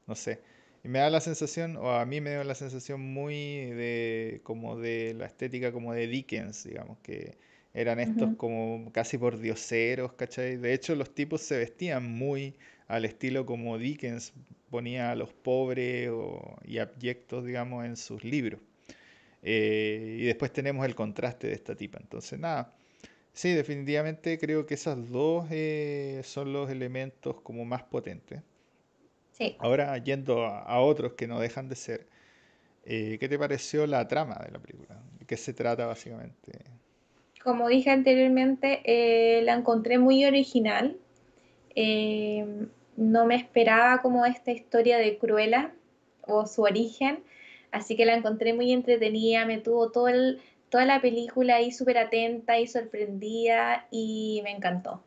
no 0.06 0.14
sé. 0.14 0.40
Y 0.84 0.88
me 0.88 0.98
da 0.98 1.08
la 1.08 1.20
sensación, 1.20 1.76
o 1.78 1.90
a 1.92 2.04
mí 2.04 2.20
me 2.20 2.30
da 2.32 2.44
la 2.44 2.54
sensación 2.54 3.00
muy 3.00 3.34
de 3.70 4.40
como 4.44 4.76
de 4.78 5.14
la 5.14 5.26
estética 5.26 5.72
como 5.72 5.94
de 5.94 6.06
Dickens, 6.06 6.64
digamos, 6.64 6.98
que 6.98 7.38
eran 7.72 8.00
estos 8.00 8.36
como 8.36 8.92
casi 8.92 9.18
por 9.18 9.38
dioseros, 9.38 10.12
¿cachai? 10.12 10.56
De 10.56 10.74
hecho, 10.74 10.94
los 10.94 11.14
tipos 11.14 11.40
se 11.40 11.56
vestían 11.58 12.04
muy 12.04 12.54
al 12.88 13.04
estilo 13.04 13.46
como 13.46 13.78
Dickens 13.78 14.32
ponía 14.70 15.12
a 15.12 15.16
los 15.16 15.32
pobres 15.32 16.10
o- 16.12 16.56
y 16.64 16.78
abyectos, 16.78 17.44
digamos, 17.44 17.84
en 17.86 17.96
sus 17.96 18.24
libros. 18.24 18.60
Eh, 19.42 20.18
y 20.20 20.24
después 20.26 20.52
tenemos 20.52 20.86
el 20.86 20.94
contraste 20.94 21.48
de 21.48 21.54
esta 21.54 21.74
tipa. 21.76 21.98
Entonces, 22.00 22.38
nada. 22.38 22.74
Sí, 23.34 23.52
definitivamente 23.52 24.38
creo 24.38 24.66
que 24.66 24.74
esas 24.74 25.10
dos 25.10 25.46
eh, 25.50 26.22
son 26.24 26.52
los 26.54 26.70
elementos 26.70 27.40
como 27.42 27.64
más 27.66 27.84
potentes. 27.84 28.42
Sí, 29.30 29.56
Ahora, 29.58 29.96
yendo 29.98 30.44
a, 30.46 30.60
a 30.60 30.80
otros 30.80 31.12
que 31.14 31.26
no 31.26 31.40
dejan 31.40 31.68
de 31.68 31.76
ser, 31.76 32.06
Eh, 32.86 33.18
¿Qué 33.20 33.28
te 33.28 33.38
pareció 33.38 33.86
la 33.86 34.08
trama 34.08 34.36
de 34.44 34.52
la 34.52 34.60
película? 34.60 35.02
¿De 35.20 35.26
qué 35.26 35.36
se 35.38 35.54
trata 35.54 35.86
básicamente? 35.86 36.52
Como 37.42 37.68
dije 37.68 37.88
anteriormente, 37.88 38.82
la 39.42 39.54
encontré 39.54 39.96
muy 39.98 40.26
original. 40.26 40.98
Eh, 41.76 42.66
no 42.96 43.26
me 43.26 43.36
esperaba 43.36 44.02
como 44.02 44.26
esta 44.26 44.50
historia 44.50 44.98
de 44.98 45.18
Cruella 45.18 45.72
o 46.22 46.46
su 46.46 46.62
origen, 46.62 47.22
así 47.70 47.96
que 47.96 48.06
la 48.06 48.14
encontré 48.14 48.54
muy 48.54 48.72
entretenida, 48.72 49.44
me 49.44 49.58
tuvo 49.58 49.92
todo 49.92 50.08
el, 50.08 50.40
toda 50.70 50.86
la 50.86 51.00
película 51.00 51.56
ahí 51.56 51.70
súper 51.70 51.98
atenta 51.98 52.58
y 52.58 52.66
sorprendida 52.66 53.86
y 53.90 54.40
me 54.42 54.50
encantó. 54.50 55.02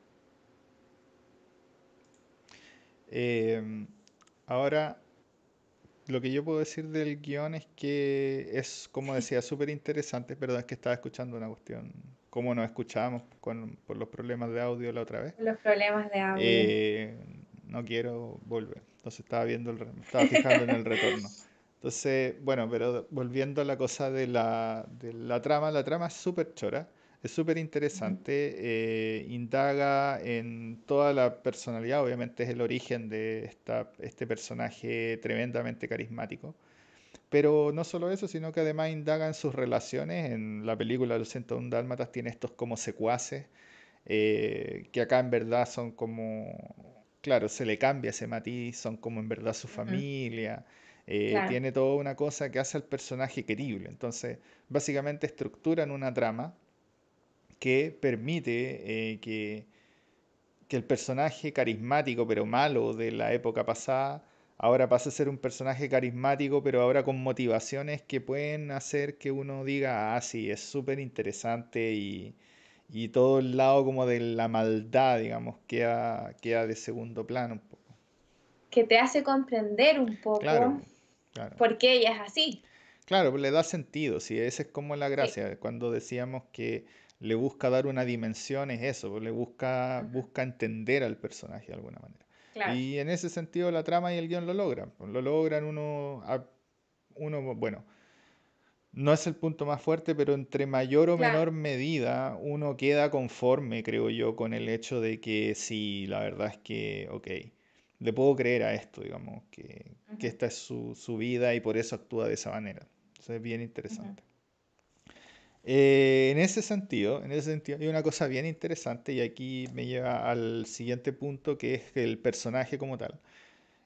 ahora, 4.46 5.02
lo 6.10 6.22
que 6.22 6.32
yo 6.32 6.44
puedo 6.44 6.60
decir 6.60 6.88
del 6.90 7.22
guion 7.22 7.56
es 7.56 7.68
que 7.76 8.50
es, 8.54 8.90
como 8.92 9.14
decía, 9.16 9.42
súper 9.42 9.70
interesante. 9.70 10.36
Perdón, 10.36 10.60
es 10.60 10.66
que 10.66 10.76
estaba 10.76 10.94
escuchando 10.94 11.38
una 11.38 11.48
cuestión, 11.48 11.92
como 12.30 12.54
nos 12.56 12.66
escuchábamos 12.66 13.24
con, 13.40 13.78
por 13.86 13.98
los 13.98 14.10
problemas 14.10 14.52
de 14.52 14.62
audio 14.62 14.92
la 14.92 15.02
otra 15.02 15.22
vez. 15.22 15.36
Los 15.40 15.58
problemas 15.60 16.12
de 16.12 16.20
audio. 16.20 16.44
Eh, 16.46 17.18
no 17.66 17.84
quiero 17.86 18.40
volver. 18.46 18.82
Entonces 18.98 19.22
estaba 19.22 19.46
viendo, 19.46 19.72
el, 19.72 19.82
estaba 20.02 20.26
fijando 20.26 20.64
en 20.66 20.70
el 20.72 20.86
retorno. 20.86 21.28
Entonces, 21.76 22.36
bueno, 22.44 22.70
pero 22.70 23.08
volviendo 23.10 23.62
a 23.62 23.66
la 23.66 23.78
cosa 23.78 24.12
de 24.12 24.28
la, 24.28 24.86
de 25.00 25.14
la 25.14 25.42
trama, 25.42 25.72
la 25.72 25.84
trama 25.84 26.08
es 26.08 26.14
súper 26.14 26.54
chora. 26.54 26.90
Es 27.22 27.32
súper 27.32 27.58
interesante, 27.58 28.56
eh, 28.58 29.26
indaga 29.28 30.22
en 30.22 30.82
toda 30.86 31.12
la 31.12 31.44
personalidad, 31.44 32.02
obviamente 32.02 32.44
es 32.44 32.50
el 32.50 32.62
origen 32.62 33.10
de 33.10 33.44
esta, 33.44 33.92
este 34.00 34.26
personaje 34.26 35.18
tremendamente 35.18 35.90
carismático. 35.90 36.56
Pero 37.30 37.72
no 37.74 37.84
solo 37.84 38.12
eso, 38.12 38.28
sino 38.28 38.52
que 38.52 38.62
además 38.62 38.90
indaga 38.92 39.28
en 39.28 39.34
sus 39.34 39.54
relaciones. 39.56 40.32
En 40.32 40.66
la 40.66 40.78
película 40.78 41.18
Los 41.18 41.30
101 41.30 41.70
Dálmatas 41.70 42.12
tiene 42.12 42.30
estos 42.30 42.52
como 42.52 42.76
secuaces, 42.78 43.46
eh, 44.06 44.90
que 44.92 45.02
acá 45.02 45.20
en 45.20 45.30
verdad 45.32 45.68
son 45.70 45.92
como, 45.92 46.96
claro, 47.22 47.50
se 47.50 47.66
le 47.66 47.78
cambia 47.78 48.10
ese 48.12 48.28
matiz, 48.28 48.78
son 48.78 48.98
como 48.98 49.20
en 49.20 49.30
verdad 49.30 49.54
su 49.54 49.68
familia. 49.68 50.66
Eh, 51.08 51.44
tiene 51.48 51.72
toda 51.72 51.96
una 51.96 52.16
cosa 52.16 52.52
que 52.52 52.60
hace 52.60 52.78
al 52.78 52.84
personaje 52.84 53.46
querible. 53.46 53.90
Entonces, 53.90 54.40
básicamente 54.70 55.28
estructuran 55.28 55.92
una 55.92 56.14
trama 56.14 56.56
que 57.60 57.96
permite 58.00 59.12
eh, 59.14 59.20
que, 59.20 59.66
que 60.68 60.78
el 60.78 60.84
personaje 60.84 61.54
carismático 61.54 62.28
pero 62.28 62.46
malo 62.46 62.94
de 62.94 63.12
la 63.12 63.34
época 63.34 63.66
pasada 63.66 64.24
ahora 64.60 64.90
pase 64.90 65.10
a 65.10 65.12
ser 65.12 65.30
un 65.30 65.38
personaje 65.38 65.90
carismático, 65.90 66.62
pero 66.62 66.82
ahora 66.82 67.04
con 67.04 67.24
motivaciones 67.24 68.02
que 68.02 68.22
pueden 68.22 68.72
hacer 68.72 69.18
que 69.18 69.32
uno 69.32 69.64
diga, 69.64 70.16
ah, 70.16 70.22
sí, 70.22 70.52
es 70.52 70.60
súper 70.60 71.00
interesante 71.00 71.94
y, 71.94 72.36
y, 72.92 73.08
todo 73.08 73.40
el 73.40 73.56
lado 73.58 73.86
como 73.86 74.06
de 74.06 74.20
la 74.20 74.50
maldad, 74.50 75.20
digamos, 75.20 75.56
queda, 75.66 76.36
queda 76.42 76.68
de 76.68 76.76
segundo 76.76 77.26
plano 77.26 77.56
un 77.56 77.62
poco. 77.62 77.96
Que 78.70 78.84
te 78.84 79.00
hace 79.00 79.24
comprender 79.24 80.00
un 80.00 80.18
poco 80.22 80.40
claro, 80.40 80.82
por 81.58 81.78
qué 81.78 81.94
ella 81.94 82.12
es 82.12 82.20
así. 82.20 82.64
Claro, 83.06 83.36
le 83.38 83.50
da 83.50 83.64
sentido, 83.64 84.20
sí, 84.20 84.38
esa 84.38 84.64
es 84.64 84.68
como 84.68 84.96
la 84.98 85.08
gracia, 85.08 85.58
cuando 85.58 85.90
decíamos 85.90 86.44
que 86.52 86.86
le 87.22 87.36
busca 87.36 87.70
dar 87.70 87.88
una 87.88 88.04
dimensión, 88.04 88.72
es 88.72 88.84
eso, 88.84 89.20
le 89.22 89.32
busca, 89.32 90.06
busca 90.12 90.44
entender 90.44 91.04
al 91.04 91.18
personaje 91.18 91.68
de 91.68 91.74
alguna 91.74 92.00
manera. 92.00 92.29
Y 92.76 93.00
en 93.00 93.10
ese 93.10 93.30
sentido 93.30 93.72
la 93.72 93.84
trama 93.84 94.14
y 94.14 94.18
el 94.18 94.28
guion 94.28 94.46
lo 94.46 94.54
logran. 94.54 94.92
Pues, 94.98 95.10
lo 95.12 95.22
logran 95.22 95.64
uno, 95.64 96.24
uno, 97.16 97.56
bueno, 97.56 97.86
no 98.92 99.14
es 99.14 99.28
el 99.28 99.36
punto 99.36 99.66
más 99.66 99.82
fuerte, 99.82 100.16
pero 100.16 100.34
entre 100.34 100.66
mayor 100.66 101.10
o 101.10 101.18
menor 101.18 101.52
medida 101.52 102.38
uno 102.42 102.76
queda 102.78 103.12
conforme, 103.12 103.84
creo 103.84 104.10
yo, 104.10 104.36
con 104.36 104.54
el 104.54 104.68
hecho 104.70 105.00
de 105.02 105.20
que 105.20 105.54
sí, 105.56 106.06
la 106.08 106.20
verdad 106.20 106.48
es 106.48 106.58
que, 106.58 107.08
ok, 107.12 107.28
le 108.00 108.14
puedo 108.14 108.36
creer 108.36 108.64
a 108.64 108.74
esto, 108.74 109.02
digamos, 109.02 109.44
que, 109.52 109.96
que 110.18 110.28
esta 110.28 110.48
es 110.48 110.56
su, 110.56 110.96
su, 110.96 111.18
vida 111.18 111.54
y 111.54 111.60
por 111.60 111.78
eso 111.78 111.96
actúa 111.96 112.28
de 112.28 112.34
esa 112.34 112.52
manera. 112.52 112.88
Eso 113.20 113.34
es 113.34 113.42
bien 113.42 113.62
interesante. 113.62 114.24
Eh, 115.64 116.30
en 116.32 116.40
ese 116.40 116.62
sentido, 116.62 117.24
en 117.24 117.32
ese 117.32 117.52
sentido, 117.52 117.78
hay 117.80 117.88
una 117.88 118.04
cosa 118.04 118.28
bien 118.28 118.46
interesante 118.46 119.14
y 119.14 119.22
aquí 119.22 119.68
me 119.74 119.86
lleva 119.86 120.30
al 120.30 120.66
siguiente 120.66 121.14
punto 121.14 121.58
que 121.58 121.76
es 121.76 121.84
el 121.96 122.18
personaje 122.20 122.78
como 122.78 122.98
tal. 122.98 123.20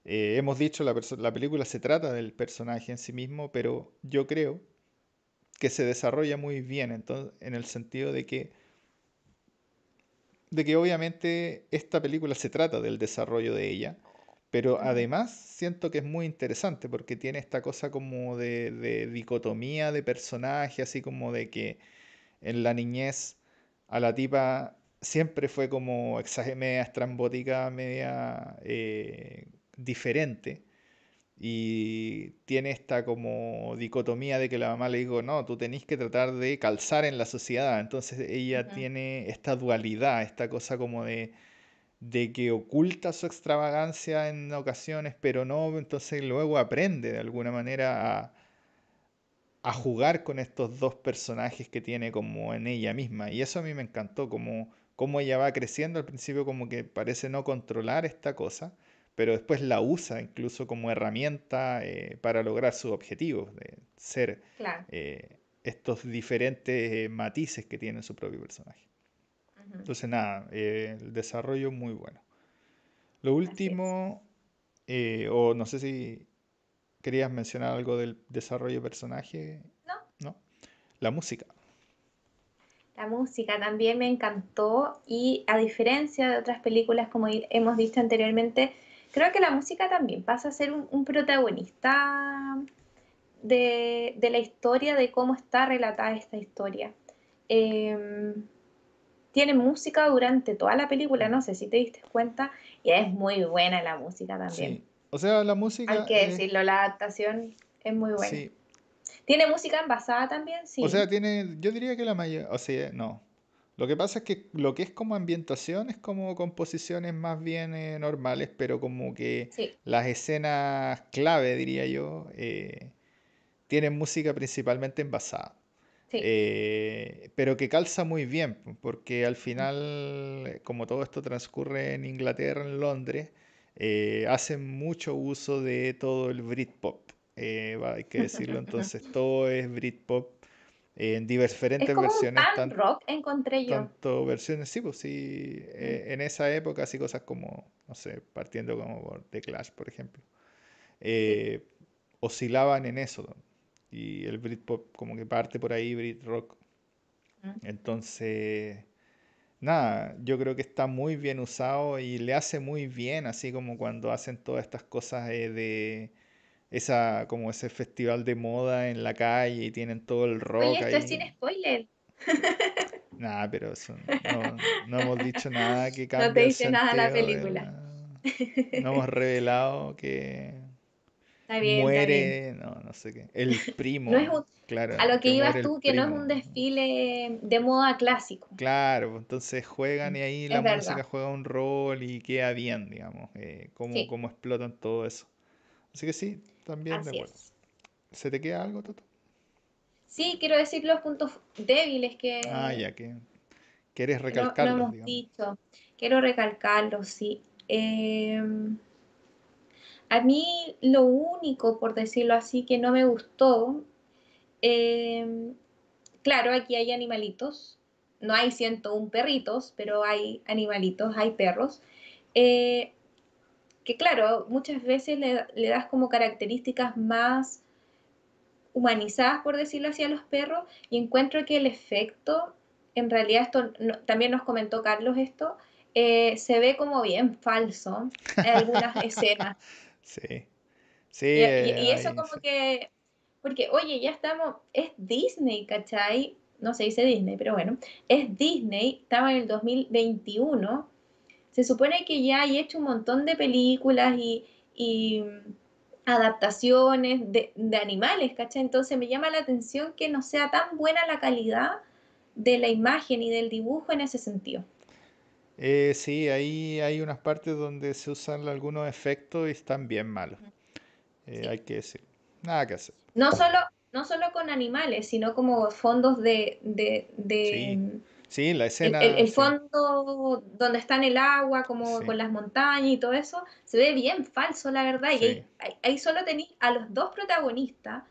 Eh, 0.05 0.35
hemos 0.37 0.59
dicho 0.59 0.83
la, 0.83 0.95
la 1.17 1.33
película 1.33 1.65
se 1.65 1.79
trata 1.79 2.13
del 2.13 2.33
personaje 2.33 2.91
en 2.93 2.97
sí 2.99 3.13
mismo, 3.13 3.51
pero 3.51 3.93
yo 4.03 4.27
creo 4.27 4.61
que 5.59 5.69
se 5.69 5.85
desarrolla 5.85 6.37
muy 6.37 6.61
bien 6.61 7.03
en 7.39 7.55
el 7.55 7.65
sentido 7.65 8.11
de 8.11 8.25
que 8.25 8.51
de 10.51 10.63
que 10.65 10.75
obviamente 10.75 11.65
esta 11.71 12.01
película 12.01 12.35
se 12.35 12.49
trata 12.49 12.79
del 12.79 12.99
desarrollo 12.99 13.55
de 13.55 13.69
ella, 13.69 13.97
pero 14.53 14.79
además 14.79 15.31
siento 15.31 15.89
que 15.89 15.97
es 15.99 16.03
muy 16.03 16.27
interesante 16.27 16.87
porque 16.87 17.15
tiene 17.15 17.39
esta 17.39 17.63
cosa 17.63 17.89
como 17.89 18.37
de, 18.37 19.09
dicotomía 19.11 19.91
de 19.91 20.03
personaje, 20.03 20.83
así 20.83 21.01
como 21.01 21.31
de 21.31 21.49
que 21.49 21.79
en 22.41 22.63
la 22.63 22.75
niñez 22.75 23.37
a 23.87 23.99
la 23.99 24.13
tipa 24.15 24.77
siempre 25.01 25.49
fue 25.49 25.69
como 25.69 26.21
media 26.55 26.83
estrambótica, 26.83 27.71
media 27.71 28.57
eh, 28.63 29.47
diferente. 29.77 30.63
Y 31.39 32.31
tiene 32.45 32.71
esta 32.71 33.05
como 33.05 33.75
dicotomía 33.77 34.39
de 34.39 34.49
que 34.49 34.59
la 34.59 34.69
mamá 34.69 34.89
le 34.89 34.99
dijo, 34.99 35.23
no, 35.23 35.45
tú 35.45 35.57
tenés 35.57 35.85
que 35.85 35.97
tratar 35.97 36.33
de 36.33 36.59
calzar 36.59 37.05
en 37.05 37.17
la 37.17 37.25
sociedad. 37.25 37.79
Entonces 37.79 38.19
ella 38.29 38.67
tiene 38.69 39.29
esta 39.29 39.55
dualidad, 39.55 40.23
esta 40.23 40.49
cosa 40.49 40.77
como 40.77 41.05
de 41.05 41.33
de 42.09 42.31
que 42.33 42.51
oculta 42.51 43.13
su 43.13 43.25
extravagancia 43.25 44.29
en 44.29 44.51
ocasiones, 44.53 45.15
pero 45.19 45.45
no, 45.45 45.77
entonces 45.77 46.23
luego 46.23 46.57
aprende 46.57 47.11
de 47.13 47.19
alguna 47.19 47.51
manera 47.51 48.19
a, 48.19 48.33
a 49.63 49.73
jugar 49.73 50.23
con 50.23 50.39
estos 50.39 50.79
dos 50.79 50.95
personajes 50.95 51.69
que 51.69 51.81
tiene 51.81 52.11
como 52.11 52.53
en 52.53 52.67
ella 52.67 52.93
misma. 52.93 53.31
Y 53.31 53.41
eso 53.41 53.59
a 53.59 53.61
mí 53.63 53.73
me 53.73 53.81
encantó, 53.83 54.29
como, 54.29 54.73
como 54.95 55.19
ella 55.21 55.37
va 55.37 55.53
creciendo 55.53 55.99
al 55.99 56.05
principio 56.05 56.45
como 56.45 56.67
que 56.69 56.83
parece 56.83 57.29
no 57.29 57.43
controlar 57.43 58.05
esta 58.05 58.35
cosa, 58.35 58.75
pero 59.15 59.31
después 59.31 59.61
la 59.61 59.79
usa 59.81 60.21
incluso 60.21 60.67
como 60.67 60.91
herramienta 60.91 61.85
eh, 61.85 62.17
para 62.21 62.43
lograr 62.43 62.73
sus 62.73 62.91
objetivos, 62.91 63.55
de 63.55 63.77
ser 63.97 64.43
eh, 64.89 65.37
estos 65.63 66.03
diferentes 66.03 66.91
eh, 66.93 67.09
matices 67.09 67.65
que 67.65 67.77
tiene 67.77 68.03
su 68.03 68.15
propio 68.15 68.41
personaje. 68.41 68.92
Entonces, 69.73 70.09
nada, 70.09 70.47
eh, 70.51 70.97
el 70.99 71.13
desarrollo 71.13 71.71
muy 71.71 71.93
bueno. 71.93 72.21
Lo 73.21 73.35
último, 73.35 74.21
eh, 74.87 75.29
o 75.31 75.53
no 75.53 75.65
sé 75.65 75.79
si 75.79 76.27
querías 77.01 77.31
mencionar 77.31 77.73
algo 77.73 77.97
del 77.97 78.17
desarrollo 78.29 78.75
de 78.75 78.81
personaje. 78.81 79.61
No. 79.87 79.93
¿No? 80.19 80.35
La 80.99 81.11
música. 81.11 81.45
La 82.95 83.07
música 83.07 83.59
también 83.59 83.97
me 83.97 84.07
encantó 84.07 85.01
y 85.07 85.43
a 85.47 85.57
diferencia 85.57 86.29
de 86.29 86.37
otras 86.37 86.61
películas, 86.61 87.09
como 87.09 87.27
hemos 87.29 87.77
dicho 87.77 87.99
anteriormente, 87.99 88.73
creo 89.11 89.31
que 89.31 89.39
la 89.39 89.51
música 89.51 89.89
también 89.89 90.23
pasa 90.23 90.49
a 90.49 90.51
ser 90.51 90.71
un, 90.71 91.05
protagonista 91.05 92.61
de, 93.41 94.15
de, 94.17 94.29
la 94.29 94.37
historia, 94.37 94.95
de 94.95 95.11
cómo 95.11 95.33
está 95.33 95.65
relatada 95.65 96.15
esta 96.15 96.37
historia. 96.37 96.93
Eh, 97.49 98.35
tiene 99.33 99.53
música 99.53 100.07
durante 100.07 100.55
toda 100.55 100.75
la 100.75 100.87
película, 100.87 101.27
no 101.27 101.41
sé 101.41 101.55
si 101.55 101.67
te 101.67 101.77
diste 101.77 102.01
cuenta, 102.11 102.51
y 102.83 102.91
es 102.91 103.09
muy 103.09 103.43
buena 103.43 103.81
la 103.81 103.97
música 103.97 104.37
también. 104.37 104.77
Sí. 104.77 104.83
O 105.09 105.17
sea, 105.17 105.43
la 105.43 105.55
música... 105.55 105.91
Hay 105.91 106.05
que 106.05 106.27
decirlo, 106.27 106.63
la 106.63 106.83
adaptación 106.83 107.55
es 107.83 107.93
muy 107.93 108.13
buena. 108.13 108.29
Sí. 108.29 108.51
¿Tiene 109.25 109.47
música 109.47 109.81
envasada 109.81 110.29
también? 110.29 110.67
Sí. 110.67 110.83
O 110.83 110.87
sea, 110.87 111.09
tiene, 111.09 111.57
yo 111.59 111.71
diría 111.71 111.97
que 111.97 112.05
la 112.05 112.13
mayoría, 112.13 112.47
o 112.49 112.57
sea, 112.57 112.91
no. 112.93 113.21
Lo 113.75 113.87
que 113.87 113.97
pasa 113.97 114.19
es 114.19 114.25
que 114.25 114.49
lo 114.53 114.75
que 114.75 114.83
es 114.83 114.91
como 114.91 115.15
ambientación 115.15 115.89
es 115.89 115.97
como 115.97 116.35
composiciones 116.35 117.13
más 117.15 117.41
bien 117.41 117.73
eh, 117.73 117.97
normales, 117.97 118.49
pero 118.55 118.79
como 118.79 119.15
que 119.15 119.49
las 119.83 120.05
escenas 120.05 121.01
clave, 121.11 121.55
diría 121.55 121.87
yo, 121.87 122.27
eh, 122.35 122.91
tienen 123.65 123.97
música 123.97 124.31
principalmente 124.35 125.01
envasada. 125.01 125.55
Eh, 126.13 127.31
pero 127.35 127.57
que 127.57 127.69
calza 127.69 128.03
muy 128.03 128.25
bien, 128.25 128.57
porque 128.81 129.25
al 129.25 129.35
final, 129.35 130.61
como 130.63 130.85
todo 130.85 131.03
esto 131.03 131.21
transcurre 131.21 131.95
en 131.95 132.05
Inglaterra, 132.05 132.61
en 132.61 132.79
Londres, 132.79 133.31
eh, 133.75 134.25
hacen 134.29 134.67
mucho 134.67 135.15
uso 135.15 135.61
de 135.61 135.93
todo 135.93 136.29
el 136.29 136.41
Britpop. 136.41 137.09
Eh, 137.35 137.79
hay 137.83 138.03
que 138.03 138.21
decirlo, 138.21 138.59
entonces 138.59 139.01
todo 139.11 139.49
es 139.49 139.69
Britpop 139.71 140.43
en 140.95 141.25
diferentes 141.25 141.89
es 141.89 141.95
como 141.95 142.07
versiones. 142.07 142.43
Un 142.57 142.69
rock 142.69 143.03
encontré 143.07 143.65
yo. 143.65 143.71
Tanto 143.71 144.25
versiones, 144.25 144.69
sí, 144.69 144.81
pues 144.81 144.97
sí, 144.97 145.65
en 145.73 146.21
esa 146.21 146.53
época, 146.53 146.83
así 146.83 146.99
cosas 146.99 147.23
como, 147.23 147.71
no 147.87 147.95
sé, 147.95 148.21
partiendo 148.33 148.77
como 148.77 149.01
por 149.01 149.23
The 149.23 149.41
Clash, 149.41 149.71
por 149.71 149.89
ejemplo, 149.89 150.21
oscilaban 152.19 152.85
en 152.85 152.99
eso. 152.99 153.35
Y 153.93 154.25
el 154.25 154.37
Britpop 154.39 154.95
como 154.95 155.15
que 155.15 155.25
parte 155.25 155.59
por 155.59 155.73
ahí, 155.73 155.95
Brit 155.95 156.23
Rock. 156.23 156.57
Mm. 157.43 157.59
Entonces, 157.61 158.83
nada, 159.61 160.15
yo 160.23 160.39
creo 160.39 160.55
que 160.55 160.61
está 160.63 160.87
muy 160.87 161.15
bien 161.17 161.39
usado 161.39 161.99
y 161.99 162.17
le 162.19 162.33
hace 162.35 162.59
muy 162.59 162.87
bien, 162.87 163.27
así 163.27 163.51
como 163.53 163.77
cuando 163.77 164.11
hacen 164.11 164.37
todas 164.37 164.65
estas 164.65 164.83
cosas 164.83 165.29
eh, 165.31 165.49
de 165.51 166.13
esa, 166.71 167.27
como 167.27 167.51
ese 167.51 167.69
festival 167.69 168.25
de 168.25 168.35
moda 168.35 168.89
en 168.89 169.03
la 169.03 169.13
calle 169.15 169.65
y 169.65 169.71
tienen 169.71 170.05
todo 170.05 170.25
el 170.25 170.41
rock 170.41 170.63
Oye, 170.63 170.79
esto 170.79 170.97
es 170.97 171.09
sin 171.09 171.21
spoiler. 171.35 171.87
Nada, 173.17 173.49
pero 173.49 173.73
eso, 173.73 173.95
no, 174.23 174.59
no 174.85 174.99
hemos 174.99 175.21
dicho 175.21 175.49
nada 175.49 175.91
que 175.91 176.07
No 176.19 176.33
te 176.33 176.41
cambie 176.41 176.43
el 176.45 176.47
dice 176.49 176.69
nada 176.71 176.95
la 176.95 177.11
película. 177.13 177.61
la- 177.63 178.81
No 178.81 178.89
hemos 178.91 179.09
revelado 179.09 179.95
que 179.95 180.53
Está 181.53 181.59
bien, 181.59 181.79
está 181.79 182.05
bien. 182.05 182.21
muere, 182.23 182.53
no, 182.53 182.75
no 182.83 182.93
sé 182.93 183.13
qué. 183.13 183.27
El 183.33 183.59
primo, 183.59 184.11
No 184.13 184.17
es 184.19 184.29
un- 184.29 184.45
claro, 184.67 184.95
A 184.99 185.05
lo 185.07 185.13
que 185.19 185.29
que 185.29 185.35
ibas 185.35 185.61
tú, 185.61 185.79
que 185.79 185.93
no 185.93 186.03
es 186.03 186.09
un 186.09 186.27
desfile 186.27 187.39
de 187.41 187.59
moda 187.59 187.97
clásico. 187.97 188.47
Claro, 188.55 189.11
pues, 189.11 189.21
entonces 189.23 189.65
juegan 189.65 190.15
y 190.15 190.21
ahí 190.21 190.43
Es 190.45 190.49
la 190.49 190.61
verdad. 190.61 190.77
música 190.77 191.03
juega 191.03 191.27
un 191.27 191.43
rol 191.45 192.03
y 192.03 192.19
queda 192.21 192.53
bien, 192.53 192.89
digamos, 192.89 193.29
eh, 193.35 193.69
cómo, 193.73 193.93
Sí. 193.95 194.07
cómo 194.07 194.27
explotan 194.27 194.73
todo 194.73 195.05
eso. 195.05 195.25
Así 195.93 196.05
que 196.05 196.13
sí, 196.13 196.41
también 196.65 197.03
de 197.03 197.11
acuerdo. 197.11 197.33
es. 197.33 197.53
¿Se 198.11 198.31
te 198.31 198.39
queda 198.41 198.63
algo, 198.63 198.81
Toto? 198.83 199.03
Sí, 200.07 200.37
quiero 200.39 200.57
decir 200.57 200.83
los 200.83 201.01
puntos 201.01 201.31
débiles 201.57 202.15
que 202.17 202.41
Ah, 202.51 202.73
ya 202.73 202.93
que 202.93 203.15
quieres 203.93 204.17
no, 204.17 204.23
no 204.25 204.27
recalcarlos, 204.27 204.77
hemos 204.77 204.91
digamos. 204.93 205.05
dicho. 205.05 205.57
Quiero 205.97 206.21
recalcarlos, 206.21 207.07
sí. 207.07 207.41
Em, 207.67 208.77
a 210.09 210.21
mí 210.21 210.75
lo 210.81 211.03
único, 211.03 211.79
por 211.79 211.93
decirlo 211.93 212.33
así, 212.35 212.63
que 212.65 212.77
no 212.77 212.91
me 212.91 213.05
gustó, 213.05 213.83
em, 214.61 215.53
claro, 216.21 216.53
aquí 216.53 216.75
hay 216.75 216.91
animalitos, 216.91 217.79
no 218.19 218.33
hay 218.33 218.51
101 218.51 219.09
perritos, 219.09 219.73
pero 219.75 220.03
hay 220.03 220.41
animalitos, 220.45 221.15
hay 221.17 221.31
perros, 221.31 221.81
eh, 222.35 222.93
que 223.83 223.97
claro, 223.97 224.45
muchas 224.49 224.81
veces 224.83 225.19
le, 225.19 225.45
le 225.55 225.67
das 225.69 225.87
como 225.87 226.07
características 226.09 226.95
más 226.95 227.61
humanizadas, 228.73 229.41
por 229.43 229.55
decirlo 229.57 229.89
así, 229.89 230.03
a 230.03 230.09
los 230.09 230.21
perros, 230.23 230.65
y 230.89 230.97
encuentro 230.97 231.45
que 231.45 231.57
el 231.57 231.65
efecto, 231.67 232.55
en 232.95 233.09
realidad 233.09 233.43
esto 233.43 233.71
no- 233.79 233.99
también 233.99 234.31
nos 234.31 234.43
comentó 234.43 234.81
Carlos 234.81 235.17
esto, 235.17 235.57
eh, 235.95 236.37
se 236.37 236.59
ve 236.59 236.75
como 236.75 237.01
bien 237.03 237.35
falso 237.35 238.09
en 238.37 238.47
algunas 238.47 238.95
escenas. 239.03 239.57
Sí. 240.03 240.47
Sí, 241.11 241.27
Y, 241.31 241.43
y- 241.43 241.45
eh, 241.45 241.75
y 241.77 241.91
eso 241.91 242.15
como 242.15 242.27
sí. 242.33 242.39
que, 242.41 242.91
porque 243.41 243.69
oye, 243.71 243.99
ya 243.99 244.11
estamos, 244.11 244.57
es 244.73 244.91
Disney, 244.97 245.65
¿cachai? 245.65 246.37
No 246.59 246.73
se 246.73 246.85
dice 246.85 247.03
Disney, 247.05 247.37
pero 247.37 247.53
bueno, 247.53 247.77
es 248.07 248.37
Disney, 248.37 248.99
estaba 249.03 249.31
en 249.31 249.37
el 249.43 249.47
2021, 249.47 250.89
se 251.51 251.63
supone 251.63 252.05
que 252.05 252.23
ya 252.23 252.41
hay 252.43 252.57
hecho 252.59 252.77
un 252.79 252.85
montón 252.85 253.25
de 253.25 253.35
películas 253.35 254.15
y, 254.17 254.45
y, 254.75 255.21
mm, 255.21 255.55
adaptaciones 256.05 257.31
de, 257.31 257.51
de 257.55 257.77
animales, 257.77 258.33
¿cachai? 258.35 258.61
Entonces 258.63 258.97
me 258.97 259.07
llama 259.07 259.29
la 259.29 259.39
atención 259.39 259.93
que 259.95 260.09
no 260.09 260.21
sea 260.21 260.51
tan 260.51 260.77
buena 260.77 261.05
la 261.07 261.19
calidad 261.19 261.71
de 262.35 262.57
la 262.59 262.69
imagen 262.69 263.23
y 263.23 263.29
del 263.31 263.49
dibujo 263.49 263.91
en 263.93 264.01
ese 264.01 264.17
sentido. 264.17 264.63
Eh, 265.57 265.93
sí, 265.95 266.29
ahí 266.29 266.79
hay 266.81 267.01
unas 267.01 267.19
partes 267.19 267.55
donde 267.57 267.93
se 267.93 268.11
usan 268.11 268.47
algunos 268.47 268.87
efectos 268.87 269.47
y 269.47 269.51
están 269.51 269.87
bien 269.87 270.07
malos. 270.07 270.39
Eh, 271.27 271.41
Sí. 271.43 271.47
hay 271.47 271.59
que 271.59 271.75
decir. 271.75 272.01
Nada 272.41 272.65
que 272.67 272.73
hacer. 272.73 272.95
No 273.13 273.31
solo, 273.31 273.59
no 273.91 274.03
solo 274.05 274.25
con 274.33 274.49
animales, 274.49 275.07
sino 275.07 275.33
como 275.35 275.69
fondos 275.71 276.21
de, 276.21 276.59
de, 276.63 277.09
de, 277.17 277.45
Sí. 277.45 278.01
Sí, 278.27 278.53
la 278.55 278.65
escena, 278.65 278.99
el- 279.03 279.27
fondo 279.27 280.43
donde 280.57 280.79
está 280.79 280.95
en 280.95 281.03
el 281.03 281.17
agua, 281.17 281.63
como 281.65 282.01
con 282.03 282.17
las 282.17 282.31
montañas 282.31 282.87
y 282.89 282.97
todo 282.97 283.13
eso, 283.13 283.43
se 283.63 283.77
ve 283.77 283.93
bien 283.93 284.25
falso, 284.25 284.71
la 284.71 284.83
verdad. 284.83 285.11
Y 285.11 285.43
ahí- 285.59 285.77
ahí 285.83 285.99
solo 285.99 286.25
tenéis 286.25 286.49
a 286.59 286.71
los 286.71 286.91
dos 286.91 287.13
protagonistas 287.13 288.01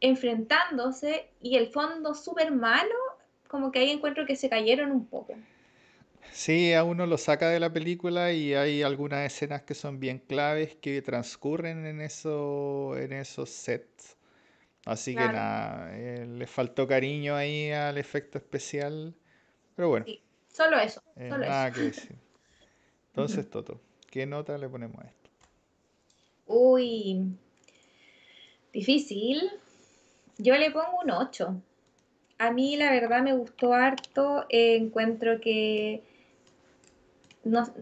enfrentándose 0.00 1.28
y 1.40 1.56
el 1.56 1.68
fondo 1.68 2.14
súper 2.14 2.50
malo, 2.52 2.94
como 3.48 3.70
que 3.70 3.80
ahí 3.80 3.90
encuentro 3.90 4.24
que 4.26 4.34
se 4.36 4.48
cayeron 4.48 4.90
un 4.90 5.06
poco. 5.06 5.34
Sí, 6.30 6.72
a 6.72 6.84
uno 6.84 7.06
lo 7.06 7.18
saca 7.18 7.48
de 7.50 7.60
la 7.60 7.72
película 7.72 8.32
y 8.32 8.54
hay 8.54 8.82
algunas 8.82 9.24
escenas 9.26 9.62
que 9.62 9.74
son 9.74 10.00
bien 10.00 10.18
claves 10.18 10.74
que 10.76 11.02
transcurren 11.02 11.86
en 11.86 12.00
eso, 12.00 12.96
en 12.96 13.12
esos 13.12 13.50
sets. 13.50 14.16
Así 14.86 15.16
que 15.16 15.28
nada, 15.28 15.90
eh, 15.98 16.26
le 16.26 16.46
faltó 16.46 16.86
cariño 16.88 17.36
ahí 17.36 17.70
al 17.72 17.98
efecto 17.98 18.38
especial. 18.38 19.14
Pero 19.76 19.88
bueno, 19.90 20.06
sí. 20.06 20.20
Solo 20.48 20.78
eso, 20.78 21.02
eh, 21.16 21.30
solo 21.30 21.44
eso. 21.46 21.50
nada 21.50 21.72
que 21.72 21.80
decir. 21.82 22.18
Entonces. 23.08 23.50
Toto, 23.50 23.80
¿qué 24.10 24.26
nota 24.26 24.58
le 24.58 24.68
ponemos 24.68 24.98
a 25.04 25.08
esto? 25.08 25.30
Uy, 26.46 27.36
difícil. 28.72 29.40
Yo 30.38 30.56
le 30.56 30.70
pongo 30.70 31.00
un 31.04 31.10
8. 31.10 31.62
A 32.38 32.52
mí 32.52 32.76
la 32.76 32.90
verdad 32.92 33.22
me 33.22 33.34
gustó 33.34 33.74
harto. 33.74 34.46
eh, 34.50 34.76
encuentro 34.76 35.40
que 35.40 36.02
no, 37.44 37.72